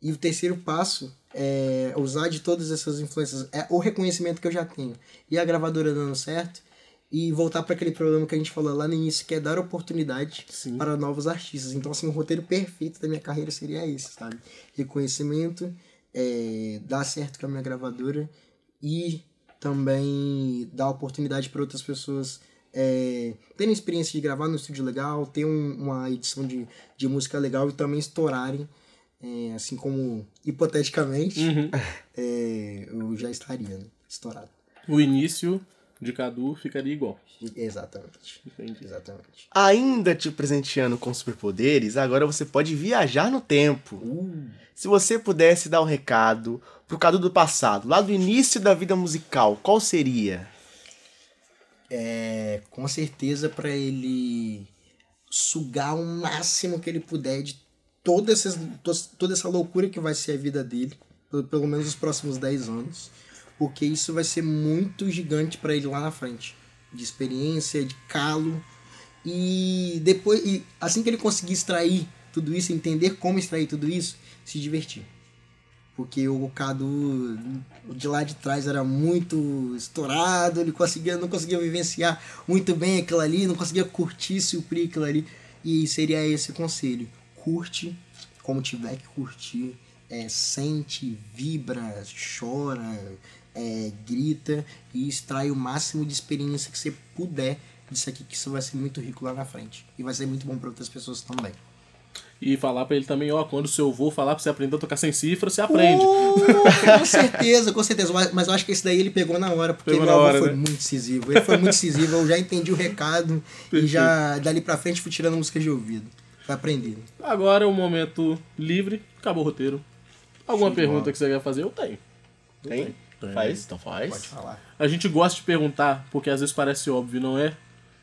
E 0.00 0.12
o 0.12 0.16
terceiro 0.16 0.56
passo 0.58 1.12
é 1.34 1.92
usar 1.96 2.28
de 2.28 2.40
todas 2.40 2.70
essas 2.70 3.00
influências, 3.00 3.48
é 3.52 3.66
o 3.68 3.78
reconhecimento 3.78 4.40
que 4.40 4.46
eu 4.46 4.52
já 4.52 4.64
tenho 4.64 4.94
e 5.30 5.38
a 5.38 5.44
gravadora 5.44 5.92
dando 5.92 6.14
certo 6.14 6.62
e 7.10 7.32
voltar 7.32 7.62
para 7.62 7.74
aquele 7.74 7.90
problema 7.90 8.26
que 8.26 8.34
a 8.34 8.38
gente 8.38 8.50
falou 8.50 8.74
lá 8.74 8.86
no 8.86 8.94
início, 8.94 9.26
que 9.26 9.34
é 9.34 9.40
dar 9.40 9.58
oportunidade 9.58 10.46
Sim. 10.50 10.76
para 10.76 10.96
novos 10.96 11.26
artistas. 11.26 11.72
Então, 11.72 11.90
assim, 11.90 12.06
o 12.06 12.10
roteiro 12.10 12.42
perfeito 12.42 13.00
da 13.00 13.08
minha 13.08 13.20
carreira 13.20 13.50
seria 13.50 13.86
esse, 13.86 14.12
sabe? 14.12 14.38
Reconhecimento, 14.74 15.74
é, 16.12 16.80
dar 16.84 17.04
certo 17.04 17.40
com 17.40 17.46
a 17.46 17.48
minha 17.48 17.62
gravadora 17.62 18.28
e 18.82 19.22
também 19.60 20.68
dar 20.72 20.88
oportunidade 20.90 21.48
para 21.48 21.60
outras 21.60 21.82
pessoas 21.82 22.40
é, 22.72 23.34
terem 23.56 23.72
experiência 23.72 24.12
de 24.12 24.20
gravar 24.20 24.46
no 24.46 24.56
estúdio 24.56 24.84
legal, 24.84 25.26
ter 25.26 25.44
um- 25.44 25.72
uma 25.82 26.10
edição 26.10 26.46
de, 26.46 26.66
de 26.96 27.08
música 27.08 27.38
legal 27.38 27.68
e 27.68 27.72
também 27.72 27.98
estourarem, 27.98 28.68
é, 29.22 29.52
assim 29.54 29.74
como 29.74 30.26
hipoteticamente 30.44 31.40
Uhum. 31.40 31.70
é, 32.16 32.88
eu 32.90 33.16
já 33.16 33.30
estaria 33.30 33.78
né, 33.78 33.86
estourado. 34.08 34.50
O 34.88 35.00
início 35.00 35.60
de 36.00 36.12
Cadu 36.12 36.54
ficaria 36.54 36.92
igual. 36.92 37.18
Exatamente. 37.56 38.40
Entendi. 38.46 38.84
Exatamente. 38.84 39.48
Ainda 39.50 40.14
te 40.14 40.30
presenteando 40.30 40.96
com 40.96 41.12
superpoderes, 41.12 41.96
agora 41.96 42.26
você 42.26 42.44
pode 42.44 42.74
viajar 42.74 43.30
no 43.30 43.40
tempo. 43.40 44.00
Se 44.74 44.86
você 44.86 45.18
pudesse 45.18 45.68
dar 45.68 45.82
um 45.82 45.84
recado 45.84 46.62
pro 46.86 46.98
Cadu 46.98 47.18
do 47.18 47.30
passado, 47.30 47.88
lá 47.88 48.00
do 48.00 48.12
início 48.12 48.60
da 48.60 48.74
vida 48.74 48.94
musical, 48.94 49.58
qual 49.62 49.80
seria? 49.80 50.48
É, 51.90 52.62
com 52.70 52.86
certeza 52.86 53.48
para 53.48 53.70
ele 53.70 54.68
sugar 55.30 55.94
o 55.94 56.04
máximo 56.04 56.78
que 56.78 56.88
ele 56.88 57.00
puder 57.00 57.42
de 57.42 57.60
toda 58.02 58.32
essa, 58.32 58.58
toda 59.18 59.34
essa 59.34 59.48
loucura 59.48 59.88
que 59.88 60.00
vai 60.00 60.14
ser 60.14 60.32
a 60.32 60.36
vida 60.36 60.64
dele, 60.64 60.96
pelo, 61.30 61.44
pelo 61.44 61.66
menos 61.66 61.86
os 61.88 61.94
próximos 61.94 62.38
10 62.38 62.68
anos, 62.68 63.10
porque 63.58 63.84
isso 63.84 64.14
vai 64.14 64.24
ser 64.24 64.42
muito 64.42 65.10
gigante 65.10 65.58
para 65.58 65.74
ele 65.74 65.86
lá 65.86 66.00
na 66.00 66.10
frente, 66.10 66.54
de 66.92 67.02
experiência, 67.02 67.84
de 67.84 67.94
calo, 68.08 68.62
e 69.24 70.00
depois, 70.02 70.40
e 70.44 70.64
assim 70.80 71.02
que 71.02 71.10
ele 71.10 71.16
conseguir 71.16 71.52
extrair 71.52 72.08
tudo 72.32 72.54
isso, 72.54 72.72
entender 72.72 73.16
como 73.16 73.38
extrair 73.38 73.66
tudo 73.66 73.88
isso, 73.88 74.16
se 74.44 74.58
divertir. 74.58 75.04
Porque 75.96 76.28
o 76.28 76.48
Cadu 76.54 77.36
de 77.90 78.06
lá 78.06 78.22
de 78.22 78.36
trás 78.36 78.68
era 78.68 78.84
muito 78.84 79.74
estourado, 79.76 80.60
ele 80.60 80.70
conseguia, 80.70 81.16
não 81.16 81.26
conseguia 81.26 81.58
vivenciar 81.58 82.22
muito 82.46 82.76
bem 82.76 83.00
aquilo 83.00 83.18
ali, 83.18 83.48
não 83.48 83.56
conseguia 83.56 83.84
curtir, 83.84 84.40
suprir 84.40 84.88
aquilo 84.88 85.04
ali. 85.04 85.26
E 85.64 85.88
seria 85.88 86.24
esse 86.24 86.52
o 86.52 86.54
conselho. 86.54 87.08
Curte 87.34 87.98
como 88.44 88.62
tiver 88.62 88.96
que 88.96 89.08
curtir. 89.08 89.76
É, 90.08 90.28
sente, 90.28 91.18
vibra, 91.34 92.02
chora, 92.38 93.18
é, 93.54 93.92
grita 94.06 94.64
e 94.94 95.08
extrai 95.08 95.50
o 95.50 95.56
máximo 95.56 96.04
de 96.04 96.12
experiência 96.12 96.70
que 96.70 96.78
você 96.78 96.92
puder 97.14 97.58
disso 97.90 98.08
aqui, 98.08 98.24
que 98.24 98.34
isso 98.34 98.50
vai 98.50 98.62
ser 98.62 98.76
muito 98.76 99.00
rico 99.00 99.24
lá 99.24 99.32
na 99.32 99.44
frente. 99.44 99.84
E 99.98 100.02
vai 100.02 100.14
ser 100.14 100.26
muito 100.26 100.46
bom 100.46 100.56
para 100.56 100.68
outras 100.68 100.88
pessoas 100.88 101.22
também. 101.22 101.52
E 102.40 102.56
falar 102.56 102.84
pra 102.84 102.94
ele 102.94 103.04
também, 103.04 103.32
ó, 103.32 103.42
quando 103.42 103.64
o 103.64 103.68
seu 103.68 103.88
avô 103.90 104.12
falar 104.12 104.34
pra 104.34 104.42
você 104.42 104.48
aprender 104.48 104.76
a 104.76 104.78
tocar 104.78 104.96
sem 104.96 105.10
cifra, 105.10 105.50
você 105.50 105.60
aprende. 105.60 106.04
Uh, 106.04 106.98
com 106.98 107.04
certeza, 107.04 107.72
com 107.72 107.82
certeza. 107.82 108.12
Mas, 108.12 108.32
mas 108.32 108.46
eu 108.46 108.54
acho 108.54 108.64
que 108.64 108.70
esse 108.70 108.84
daí 108.84 109.00
ele 109.00 109.10
pegou 109.10 109.40
na 109.40 109.52
hora, 109.52 109.74
porque 109.74 109.90
Pegou 109.90 110.06
meu 110.06 110.14
avô 110.14 110.22
hora, 110.22 110.38
foi 110.38 110.50
né? 110.50 110.54
muito 110.54 110.76
decisivo. 110.76 111.32
Ele 111.32 111.40
foi 111.40 111.56
muito 111.56 111.72
decisivo, 111.72 112.14
eu 112.14 112.28
já 112.28 112.38
entendi 112.38 112.70
o 112.70 112.76
recado 112.76 113.42
e 113.72 113.86
já 113.88 114.38
dali 114.38 114.60
pra 114.60 114.76
frente 114.76 115.00
fui 115.00 115.10
tirando 115.10 115.36
música 115.36 115.58
de 115.58 115.68
ouvido. 115.68 116.06
Foi 116.46 116.54
aprendendo. 116.54 117.02
Agora 117.20 117.64
é 117.64 117.66
o 117.66 117.72
momento 117.72 118.38
livre, 118.56 119.02
acabou 119.18 119.42
o 119.42 119.46
roteiro. 119.46 119.84
Alguma 120.46 120.70
pergunta 120.70 121.10
que 121.10 121.18
você 121.18 121.28
quer 121.28 121.42
fazer? 121.42 121.62
Eu 121.62 121.70
tenho. 121.70 121.98
Tem? 122.62 122.94
Tem. 123.20 123.32
Faz? 123.32 123.64
Então 123.64 123.78
faz. 123.78 124.10
Pode 124.10 124.28
falar. 124.28 124.60
A 124.78 124.86
gente 124.86 125.08
gosta 125.08 125.36
de 125.36 125.42
perguntar, 125.42 126.04
porque 126.10 126.30
às 126.30 126.40
vezes 126.40 126.52
parece 126.54 126.88
óbvio, 126.90 127.20
não 127.20 127.36
é? 127.38 127.52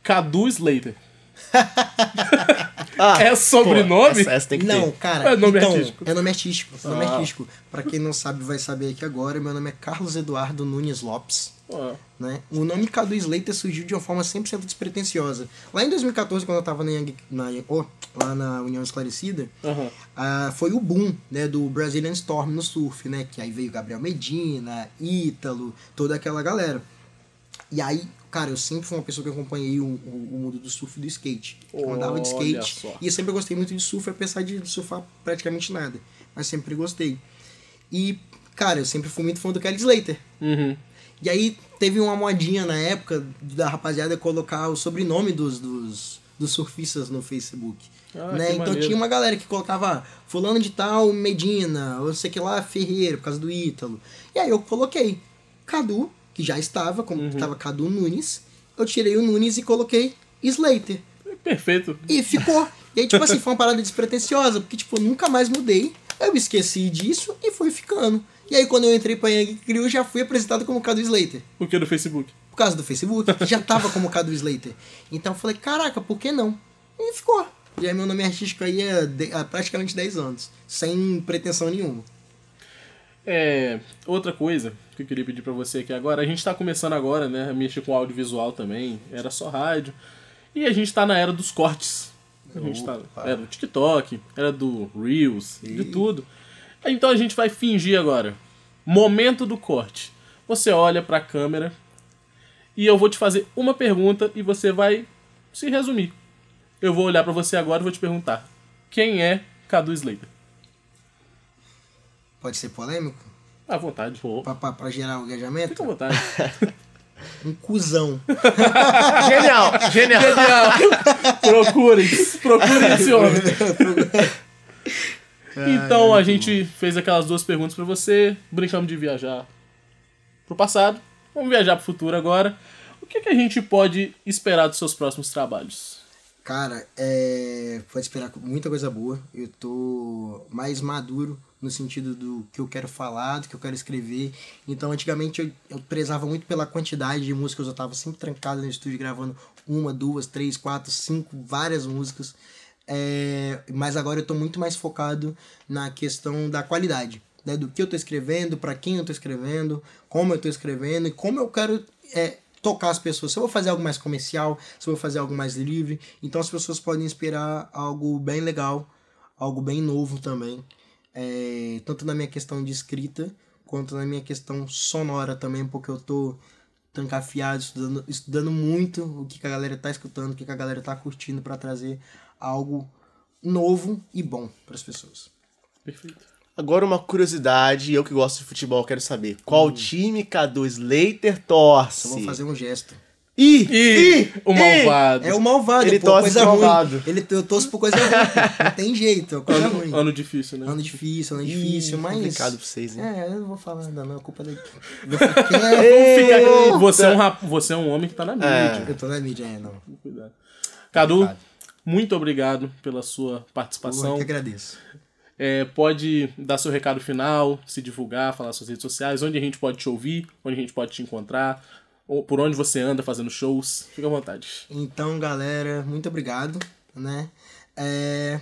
Cadu 0.04 0.48
Slater. 0.48 0.96
Ah, 2.98 3.22
É 3.22 3.36
sobrenome? 3.36 4.14
pô, 4.14 4.20
essa, 4.22 4.32
essa 4.32 4.48
tem 4.48 4.60
que 4.60 4.66
Não, 4.66 4.84
ter. 4.90 4.98
cara, 5.00 5.32
É 5.34 5.36
nome 5.36 5.58
então, 5.58 5.74
artístico. 5.74 6.04
é 6.10 6.14
nome 6.14 6.30
artístico. 6.30 6.76
É 6.82 6.88
nome 6.88 7.06
Ah. 7.06 7.10
artístico. 7.12 7.48
Pra 7.70 7.84
quem 7.84 8.00
não 8.00 8.14
sabe, 8.14 8.42
vai 8.42 8.58
saber 8.58 8.92
aqui 8.92 9.04
agora. 9.04 9.38
Meu 9.40 9.54
nome 9.54 9.70
é 9.70 9.74
Carlos 9.74 10.16
Eduardo 10.16 10.64
Nunes 10.64 11.02
Lopes. 11.02 11.52
Ó, 11.68 11.96
né? 12.20 12.42
O 12.52 12.64
nome 12.64 12.86
Cadu 12.88 13.16
Slater 13.16 13.54
surgiu 13.56 13.86
de 13.86 13.94
uma 13.96 14.00
forma 14.00 14.22
100% 14.22 14.60
despretensiosa. 14.66 15.48
Lá 15.74 15.84
em 15.84 15.90
2014, 15.90 16.46
quando 16.46 16.58
eu 16.60 16.64
tava 16.64 16.84
na, 16.84 16.92
Young- 16.92 17.16
na, 17.32 17.46
oh, 17.68 17.84
lá 18.16 18.36
na 18.36 18.62
União 18.62 18.84
Esclarecida, 18.84 19.50
aham. 19.64 19.90
ah, 20.16 20.54
foi 20.56 20.72
o 20.74 20.80
boom 20.80 21.16
né, 21.32 21.48
do 21.48 21.68
Brazilian 21.70 22.12
Storm 22.12 22.52
no 22.52 22.62
surf, 22.62 23.10
né? 23.10 23.28
Que 23.32 23.42
aí 23.42 23.50
veio 23.50 23.72
Gabriel 23.72 24.00
Medina, 24.00 24.88
Ítalo, 25.02 25.74
toda 25.96 26.14
aquela 26.16 26.44
galera. 26.44 26.82
E 27.72 27.82
aí, 27.82 28.04
cara, 28.30 28.52
eu 28.52 28.58
sempre 28.58 28.86
fui 28.86 28.96
uma 28.98 29.04
pessoa 29.04 29.24
que 29.26 29.32
acompanhei 29.32 29.80
o, 29.80 29.86
o, 29.86 30.30
o 30.34 30.38
mundo 30.40 30.60
do 30.60 30.70
surf 30.70 31.00
e 31.00 31.02
do 31.02 31.08
skate. 31.08 31.58
Eu 31.74 31.92
andava 31.92 32.20
de 32.20 32.28
skate 32.28 32.80
só. 32.80 32.96
e 33.02 33.08
eu 33.08 33.12
sempre 33.12 33.32
gostei 33.32 33.58
muito 33.58 33.74
de 33.74 33.82
surf, 33.82 34.08
apesar 34.08 34.44
de 34.44 34.64
surfar 34.70 35.02
praticamente 35.24 35.74
nada. 35.74 36.00
Mas 36.36 36.46
sempre 36.46 36.76
gostei. 36.76 37.18
E, 37.92 38.20
cara, 38.56 38.80
eu 38.80 38.86
sempre 38.86 39.10
fui 39.10 39.24
muito 39.24 39.40
fã 39.40 39.52
do 39.52 39.60
Kelly 39.60 39.78
Slater. 39.78 40.20
Uhum. 40.40 40.78
E 41.22 41.30
aí 41.30 41.58
teve 41.80 42.00
uma 42.00 42.16
modinha 42.16 42.66
na 42.66 42.76
época 42.78 43.26
da 43.42 43.70
rapaziada 43.70 44.18
colocar 44.18 44.70
o 44.70 44.76
sobrenome 44.76 45.32
dos, 45.32 45.60
dos, 45.60 46.20
dos 46.38 46.52
surfistas 46.52 47.10
no 47.10 47.22
Facebook. 47.22 47.78
Ah, 48.14 48.32
né? 48.34 48.52
Então 48.54 48.60
maneiro. 48.68 48.82
tinha 48.82 48.96
uma 48.96 49.08
galera 49.08 49.36
que 49.36 49.46
colocava 49.46 49.92
ah, 50.00 50.04
fulano 50.28 50.60
de 50.60 50.70
tal, 50.70 51.12
Medina, 51.12 52.00
ou 52.02 52.14
sei 52.14 52.30
que 52.30 52.40
lá, 52.40 52.62
Ferreira, 52.62 53.18
por 53.18 53.24
causa 53.24 53.40
do 53.40 53.50
Ítalo. 53.52 54.00
E 54.34 54.40
aí 54.40 54.50
eu 54.50 54.60
coloquei 54.60 55.20
Cadu, 55.66 56.12
que 56.34 56.44
já 56.44 56.58
estava, 56.60 57.02
como 57.04 57.22
Uhum. 57.22 57.30
estava 57.30 57.56
Cadu 57.56 57.90
Nunes, 57.90 58.42
eu 58.78 58.86
tirei 58.86 59.18
o 59.18 59.22
Nunes 59.22 59.58
e 59.58 59.64
coloquei 59.64 60.14
Slater. 60.44 61.00
Perfeito. 61.44 61.98
E 62.08 62.22
ficou. 62.24 62.68
E 62.96 63.02
aí, 63.02 63.08
tipo 63.08 63.24
assim, 63.24 63.40
foi 63.40 63.54
uma 63.54 63.58
parada 63.58 63.82
despretensiosa, 63.82 64.60
porque, 64.62 64.78
tipo, 64.78 64.98
eu 64.98 65.02
nunca 65.02 65.28
mais 65.28 65.50
mudei. 65.50 65.94
Eu 66.20 66.34
esqueci 66.36 66.90
disso 66.90 67.36
e 67.44 67.52
foi 67.52 67.70
ficando. 67.72 68.24
E 68.50 68.56
aí, 68.56 68.66
quando 68.68 68.84
eu 68.86 68.96
entrei 68.96 69.16
pra 69.16 69.30
Young 69.30 69.56
Crew, 69.66 69.90
já 69.90 70.04
fui 70.04 70.22
apresentado 70.22 70.66
como 70.66 70.80
Cadu 70.82 71.02
Slater. 71.02 71.42
O 71.60 71.66
que 71.66 71.80
do 71.80 71.88
Facebook? 71.88 72.32
Por 72.52 72.58
causa 72.58 72.76
do 72.76 72.84
Facebook, 72.84 73.34
que 73.34 73.46
já 73.46 73.60
tava 73.62 73.90
como 73.90 74.10
Cadu 74.10 74.32
Slater. 74.32 74.74
Então 75.12 75.34
eu 75.34 75.38
falei, 75.40 75.56
caraca, 75.58 76.00
por 76.00 76.18
que 76.20 76.32
não? 76.32 76.58
E 77.00 77.14
ficou. 77.14 77.46
Já 77.82 77.94
meu 77.94 78.06
nome 78.06 78.24
artístico 78.24 78.64
aí 78.64 78.82
é 78.82 79.06
de- 79.06 79.34
há 79.34 79.44
praticamente 79.44 79.96
10 79.96 80.16
anos, 80.18 80.50
sem 80.68 81.20
pretensão 81.26 81.70
nenhuma. 81.70 82.04
É, 83.26 83.80
outra 84.06 84.32
coisa 84.32 84.74
que 84.96 85.02
eu 85.02 85.06
queria 85.08 85.26
pedir 85.26 85.42
pra 85.42 85.52
você 85.52 85.80
aqui 85.80 85.92
agora, 85.92 86.22
a 86.22 86.26
gente 86.26 86.44
tá 86.44 86.54
começando 86.54 86.94
agora, 86.94 87.28
né, 87.28 87.50
a 87.50 87.54
mexer 87.54 87.82
com 87.82 87.94
audiovisual 87.96 88.52
também, 88.54 89.00
era 89.12 89.30
só 89.30 89.50
rádio, 89.50 89.94
e 90.54 90.66
a 90.66 90.72
gente 90.72 90.94
tá 90.94 91.06
na 91.06 91.18
era 91.18 91.34
dos 91.34 91.52
cortes. 91.52 92.12
A 92.56 92.60
gente 92.62 92.86
tá, 92.86 92.98
era 93.26 93.36
do 93.36 93.48
TikTok, 93.48 94.22
era 94.38 94.50
do 94.54 94.90
Reels, 94.96 95.60
de 95.62 95.84
tudo. 95.86 96.26
Então 96.86 97.10
a 97.10 97.16
gente 97.16 97.36
vai 97.36 97.50
fingir 97.50 98.00
agora. 98.00 98.36
Momento 98.86 99.46
do 99.46 99.58
corte. 99.58 100.12
Você 100.48 100.72
olha 100.72 101.02
pra 101.02 101.20
câmera 101.20 101.74
e 102.78 102.86
eu 102.86 102.98
vou 102.98 103.10
te 103.10 103.18
fazer 103.18 103.48
uma 103.56 103.74
pergunta 103.74 104.32
e 104.36 104.42
você 104.42 104.72
vai 104.72 105.06
se 105.52 105.70
resumir. 105.70 106.14
Eu 106.82 106.94
vou 106.94 107.06
olhar 107.06 107.24
pra 107.24 107.34
você 107.34 107.58
agora 107.58 107.82
e 107.82 107.84
vou 107.84 107.92
te 107.92 108.00
perguntar: 108.00 108.48
quem 108.90 109.22
é 109.24 109.44
Cadu 109.68 109.92
Slater? 109.94 110.30
Pode 112.40 112.58
ser 112.58 112.70
polêmico? 112.70 113.18
À 113.68 113.78
vontade. 113.78 114.22
Pra, 114.44 114.54
pra, 114.54 114.72
pra 114.72 114.92
gerar 114.92 115.20
o 115.20 115.26
engajamento? 115.26 115.70
Fica 115.70 115.84
à 115.84 115.88
vontade. 115.88 116.16
Um 117.46 117.54
cuzão. 117.56 118.20
Genial, 119.30 119.92
genial. 119.92 120.22
procurem, 121.42 122.08
procurem 122.42 122.94
esse 122.94 123.14
homem. 123.14 123.42
Então 125.56 126.14
a 126.14 126.22
gente 126.24 126.66
fez 126.66 126.98
aquelas 126.98 127.26
duas 127.26 127.44
perguntas 127.44 127.76
pra 127.76 127.86
você, 127.86 128.36
brincamos 128.52 128.88
de 128.88 128.96
viajar 128.96 129.48
pro 130.46 130.56
passado, 130.56 131.00
vamos 131.34 131.50
viajar 131.50 131.76
pro 131.76 131.86
futuro 131.86 132.16
agora. 132.16 132.58
O 133.02 133.06
que, 133.06 133.22
que 133.22 133.30
a 133.30 133.34
gente 133.34 133.62
pode 133.62 134.16
esperar 134.26 134.68
dos 134.68 134.78
seus 134.78 134.94
próximos 134.94 135.30
trabalhos? 135.30 136.00
Cara, 136.44 136.88
é... 136.96 137.82
pode 137.92 138.06
esperar 138.06 138.32
muita 138.38 138.70
coisa 138.70 138.90
boa. 138.90 139.20
Eu 139.34 139.48
tô 139.48 140.46
mais 140.50 140.80
maduro 140.80 141.40
no 141.60 141.72
sentido 141.72 142.14
do 142.14 142.46
que 142.54 142.62
eu 142.62 142.68
quero 142.68 142.88
falar, 142.88 143.40
do 143.40 143.48
que 143.48 143.56
eu 143.56 143.60
quero 143.60 143.76
escrever. 143.76 144.32
Então, 144.68 144.92
antigamente 144.92 145.42
eu, 145.42 145.52
eu 145.70 145.80
prezava 145.80 146.26
muito 146.28 146.46
pela 146.46 146.66
quantidade 146.66 147.26
de 147.26 147.34
músicas. 147.34 147.66
Eu 147.66 147.74
tava 147.74 147.96
sempre 147.96 148.20
trancado 148.20 148.62
no 148.62 148.70
estúdio 148.70 149.00
gravando 149.00 149.36
uma, 149.68 149.92
duas, 149.92 150.28
três, 150.28 150.56
quatro, 150.56 150.92
cinco, 150.92 151.36
várias 151.48 151.88
músicas. 151.88 152.36
É... 152.88 153.62
Mas 153.74 153.98
agora 153.98 154.20
eu 154.20 154.26
tô 154.26 154.34
muito 154.34 154.60
mais 154.60 154.76
focado 154.76 155.36
na 155.68 155.90
questão 155.90 156.50
da 156.50 156.64
qualidade. 156.64 157.22
Né? 157.46 157.56
Do 157.56 157.68
que 157.68 157.82
eu 157.82 157.88
tô 157.88 157.96
escrevendo, 157.96 158.58
para 158.58 158.76
quem 158.76 158.98
eu 158.98 159.06
tô 159.06 159.12
escrevendo, 159.12 159.82
como 160.10 160.34
eu 160.34 160.40
tô 160.40 160.48
escrevendo 160.48 161.08
e 161.08 161.12
como 161.12 161.40
eu 161.40 161.48
quero 161.48 161.84
é, 162.14 162.38
tocar 162.62 162.90
as 162.90 162.98
pessoas. 162.98 163.32
Se 163.32 163.38
eu 163.38 163.42
vou 163.42 163.50
fazer 163.50 163.70
algo 163.70 163.84
mais 163.84 163.98
comercial, 163.98 164.58
se 164.80 164.90
eu 164.90 164.94
vou 164.94 165.00
fazer 165.00 165.20
algo 165.20 165.34
mais 165.34 165.56
livre, 165.56 166.00
então 166.24 166.42
as 166.42 166.50
pessoas 166.50 166.80
podem 166.80 167.06
esperar 167.06 167.70
algo 167.72 168.18
bem 168.18 168.42
legal, 168.42 168.90
algo 169.38 169.62
bem 169.62 169.82
novo 169.82 170.20
também. 170.20 170.66
É, 171.14 171.80
tanto 171.86 172.06
na 172.06 172.16
minha 172.16 172.28
questão 172.28 172.64
de 172.64 172.72
escrita, 172.72 173.32
quanto 173.66 173.96
na 173.96 174.06
minha 174.06 174.22
questão 174.22 174.68
sonora 174.68 175.36
também, 175.36 175.66
porque 175.66 175.92
eu 175.92 176.00
tô 176.00 176.36
trancafiado, 176.92 177.62
estudando, 177.62 178.04
estudando 178.08 178.50
muito 178.50 179.04
o 179.04 179.26
que, 179.26 179.40
que 179.40 179.46
a 179.46 179.50
galera 179.50 179.78
tá 179.78 179.92
escutando, 179.92 180.32
o 180.32 180.36
que, 180.36 180.46
que 180.46 180.52
a 180.52 180.56
galera 180.56 180.82
tá 180.82 180.96
curtindo 180.96 181.42
para 181.42 181.58
trazer 181.58 182.00
algo 182.40 182.90
novo 183.44 184.02
e 184.14 184.22
bom 184.24 184.50
para 184.66 184.76
as 184.76 184.84
pessoas. 184.84 185.30
Perfeito. 185.84 186.18
Agora 186.58 186.86
uma 186.86 186.98
curiosidade, 187.00 187.94
eu 187.94 188.04
que 188.04 188.14
gosto 188.14 188.40
de 188.40 188.46
futebol, 188.46 188.84
quero 188.86 189.02
saber. 189.02 189.38
Qual 189.46 189.70
time 189.72 190.24
Cadu 190.24 190.66
Slater 190.66 191.38
torce? 191.46 192.08
Eu 192.08 192.14
vou 192.16 192.24
fazer 192.24 192.44
um 192.44 192.56
gesto. 192.56 192.96
Ih! 193.38 193.68
Ih, 193.70 194.34
o 194.46 194.54
malvado. 194.54 195.28
É 195.28 195.34
o 195.34 195.42
malvado, 195.42 195.86
Ele 195.88 196.00
pô, 196.00 196.06
torce 196.06 196.22
coisa 196.22 196.40
pro 196.40 196.50
ruim. 196.52 196.62
malvado. 196.62 197.04
Ele, 197.06 197.28
eu 197.30 197.44
torço 197.44 197.70
por 197.70 197.80
coisa 197.80 197.98
ruim. 197.98 198.08
Não 198.64 198.72
tem 198.72 198.96
jeito, 198.96 199.36
é 199.36 199.42
coisa 199.42 199.68
ruim. 199.68 199.94
Ano 199.94 200.14
difícil, 200.14 200.58
né? 200.58 200.66
Ano 200.66 200.82
difícil, 200.82 201.36
ano 201.36 201.46
Ih, 201.46 201.48
difícil, 201.54 201.98
mas. 201.98 202.16
complicado 202.16 202.56
pra 202.58 202.66
vocês, 202.66 202.96
hein? 202.96 203.04
É, 203.04 203.26
eu 203.28 203.42
não 203.42 203.48
vou 203.48 203.58
falar 203.58 203.84
nada, 203.84 204.06
não. 204.06 204.16
A 204.16 204.20
culpa 204.22 204.42
é 204.44 204.46
da. 204.46 205.18
Fica- 205.18 206.78
Você, 206.80 207.04
é 207.06 207.10
um 207.10 207.18
rap... 207.18 207.46
você 207.46 207.74
é 207.74 207.76
um 207.78 207.90
homem 207.90 208.08
que 208.10 208.16
tá 208.16 208.24
na 208.24 208.36
mídia. 208.36 208.48
É. 208.48 208.86
Eu 208.88 208.96
tô 208.96 209.08
na 209.10 209.20
mídia, 209.20 209.44
é, 209.46 209.60
não. 209.60 209.74
Cuidado. 210.02 210.32
Cadu, 210.94 211.30
muito 211.86 212.16
obrigado 212.16 212.72
pela 212.82 213.02
sua 213.02 213.38
Eu 213.38 213.46
participação. 213.54 214.16
que 214.16 214.22
agradeço. 214.22 214.78
É, 215.38 215.66
pode 215.66 216.34
dar 216.38 216.58
seu 216.58 216.72
recado 216.72 217.00
final, 217.00 217.60
se 217.68 217.82
divulgar, 217.82 218.36
falar 218.36 218.54
suas 218.54 218.70
redes 218.70 218.82
sociais, 218.82 219.22
onde 219.22 219.38
a 219.38 219.42
gente 219.42 219.58
pode 219.58 219.78
te 219.78 219.90
ouvir, 219.90 220.28
onde 220.44 220.58
a 220.58 220.60
gente 220.62 220.74
pode 220.74 220.92
te 220.92 221.02
encontrar, 221.02 221.64
ou 222.08 222.24
por 222.24 222.40
onde 222.40 222.56
você 222.56 222.80
anda 222.80 223.04
fazendo 223.04 223.30
shows. 223.30 223.88
Fica 223.94 224.08
à 224.08 224.10
vontade. 224.10 224.66
Então, 224.70 225.20
galera, 225.20 225.84
muito 225.84 226.08
obrigado, 226.08 226.58
né? 226.96 227.30
É, 227.76 228.40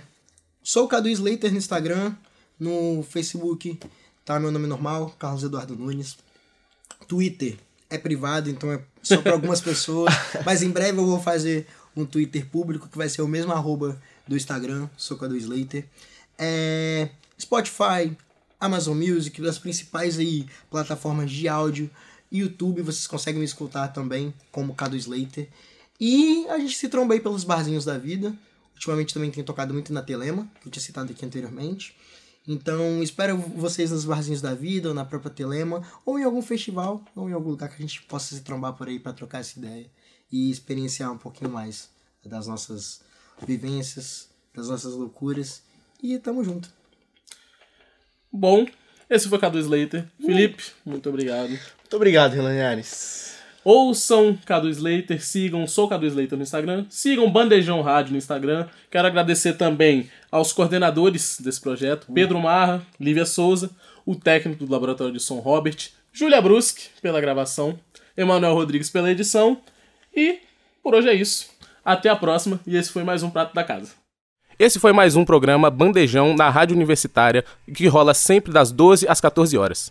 Sou 0.62 0.84
o 0.84 0.88
Cadu 0.88 1.08
Slater 1.08 1.50
no 1.50 1.58
Instagram, 1.58 2.14
no 2.58 3.02
Facebook 3.02 3.78
tá 4.24 4.40
meu 4.40 4.50
nome 4.50 4.66
normal, 4.66 5.14
Carlos 5.18 5.44
Eduardo 5.44 5.76
Nunes. 5.76 6.16
Twitter 7.06 7.58
é 7.90 7.98
privado, 7.98 8.48
então 8.48 8.72
é 8.72 8.80
só 9.02 9.20
para 9.20 9.32
algumas 9.32 9.60
pessoas. 9.60 10.12
Mas 10.46 10.62
em 10.62 10.70
breve 10.70 10.98
eu 10.98 11.06
vou 11.06 11.20
fazer 11.20 11.66
um 11.96 12.04
Twitter 12.04 12.46
público 12.46 12.88
que 12.88 12.98
vai 12.98 13.08
ser 13.08 13.22
o 13.22 13.28
mesmo 13.28 13.52
arroba 13.52 14.00
do 14.26 14.36
Instagram, 14.36 14.88
sou 14.96 15.16
Cadu 15.16 15.36
Slater. 15.36 15.86
É, 16.38 17.08
Spotify, 17.40 18.16
Amazon 18.58 18.96
Music, 18.96 19.40
das 19.40 19.58
principais 19.58 20.18
aí 20.18 20.46
plataformas 20.70 21.30
de 21.30 21.48
áudio. 21.48 21.90
YouTube, 22.32 22.82
vocês 22.82 23.06
conseguem 23.06 23.38
me 23.38 23.44
escutar 23.44 23.88
também, 23.88 24.34
como 24.50 24.74
Cadu 24.74 24.96
Slater. 24.96 25.48
E 26.00 26.46
a 26.48 26.58
gente 26.58 26.76
se 26.76 26.88
tromba 26.88 27.14
aí 27.14 27.20
pelos 27.20 27.44
barzinhos 27.44 27.84
da 27.84 27.96
vida. 27.96 28.34
Ultimamente 28.74 29.14
também 29.14 29.30
tenho 29.30 29.46
tocado 29.46 29.72
muito 29.72 29.92
na 29.92 30.02
Telema, 30.02 30.48
que 30.60 30.66
eu 30.66 30.72
tinha 30.72 30.82
citado 30.82 31.12
aqui 31.12 31.24
anteriormente. 31.24 31.96
Então, 32.46 33.02
espero 33.02 33.38
vocês 33.38 33.90
nos 33.90 34.04
barzinhos 34.04 34.40
da 34.40 34.52
vida, 34.52 34.88
ou 34.88 34.94
na 34.94 35.04
própria 35.04 35.30
Telema, 35.30 35.82
ou 36.04 36.18
em 36.18 36.24
algum 36.24 36.42
festival, 36.42 37.02
ou 37.14 37.30
em 37.30 37.32
algum 37.32 37.50
lugar 37.50 37.68
que 37.68 37.76
a 37.76 37.86
gente 37.86 38.02
possa 38.02 38.34
se 38.34 38.42
trombar 38.42 38.72
por 38.74 38.88
aí 38.88 38.98
para 38.98 39.12
trocar 39.12 39.38
essa 39.38 39.58
ideia 39.58 39.88
e 40.30 40.50
experienciar 40.50 41.12
um 41.12 41.18
pouquinho 41.18 41.50
mais 41.50 41.88
das 42.24 42.46
nossas 42.46 43.02
vivências, 43.46 44.28
das 44.54 44.68
nossas 44.68 44.94
loucuras. 44.94 45.62
E 46.02 46.18
tamo 46.18 46.44
junto. 46.44 46.68
Bom, 48.32 48.66
esse 49.08 49.28
foi 49.28 49.38
Cadu 49.38 49.58
Slater. 49.58 50.06
Felipe, 50.20 50.64
muito 50.84 51.08
obrigado. 51.08 51.48
Muito 51.48 51.96
obrigado, 51.96 52.32
Renan 52.32 52.54
Yares. 52.54 53.34
Ouçam 53.64 54.38
Cadu 54.44 54.68
Slater, 54.68 55.24
sigam 55.24 55.66
Sou 55.66 55.88
Cadu 55.88 56.06
Slater 56.06 56.36
no 56.36 56.42
Instagram, 56.42 56.84
sigam 56.90 57.30
Bandejão 57.30 57.80
Rádio 57.80 58.12
no 58.12 58.18
Instagram. 58.18 58.68
Quero 58.90 59.06
agradecer 59.06 59.54
também 59.54 60.10
aos 60.30 60.52
coordenadores 60.52 61.38
desse 61.40 61.60
projeto, 61.60 62.08
Pedro 62.12 62.38
Marra, 62.38 62.86
Lívia 63.00 63.24
Souza, 63.24 63.70
o 64.04 64.14
técnico 64.14 64.66
do 64.66 64.72
Laboratório 64.72 65.14
de 65.14 65.20
Som 65.20 65.38
Robert, 65.38 65.90
Júlia 66.12 66.42
Brusque 66.42 66.88
pela 67.00 67.20
gravação, 67.20 67.78
Emanuel 68.16 68.54
Rodrigues 68.54 68.90
pela 68.90 69.10
edição. 69.10 69.60
E 70.16 70.38
por 70.82 70.94
hoje 70.94 71.08
é 71.08 71.14
isso. 71.14 71.48
Até 71.84 72.08
a 72.08 72.16
próxima 72.16 72.60
e 72.66 72.76
esse 72.76 72.90
foi 72.90 73.02
mais 73.02 73.22
um 73.22 73.30
Prato 73.30 73.54
da 73.54 73.64
Casa. 73.64 73.92
Esse 74.58 74.78
foi 74.78 74.92
mais 74.92 75.16
um 75.16 75.24
programa 75.24 75.68
Bandejão 75.68 76.34
na 76.36 76.48
Rádio 76.48 76.76
Universitária, 76.76 77.44
que 77.74 77.88
rola 77.88 78.14
sempre 78.14 78.52
das 78.52 78.70
12 78.70 79.08
às 79.08 79.20
14 79.20 79.58
horas. 79.58 79.90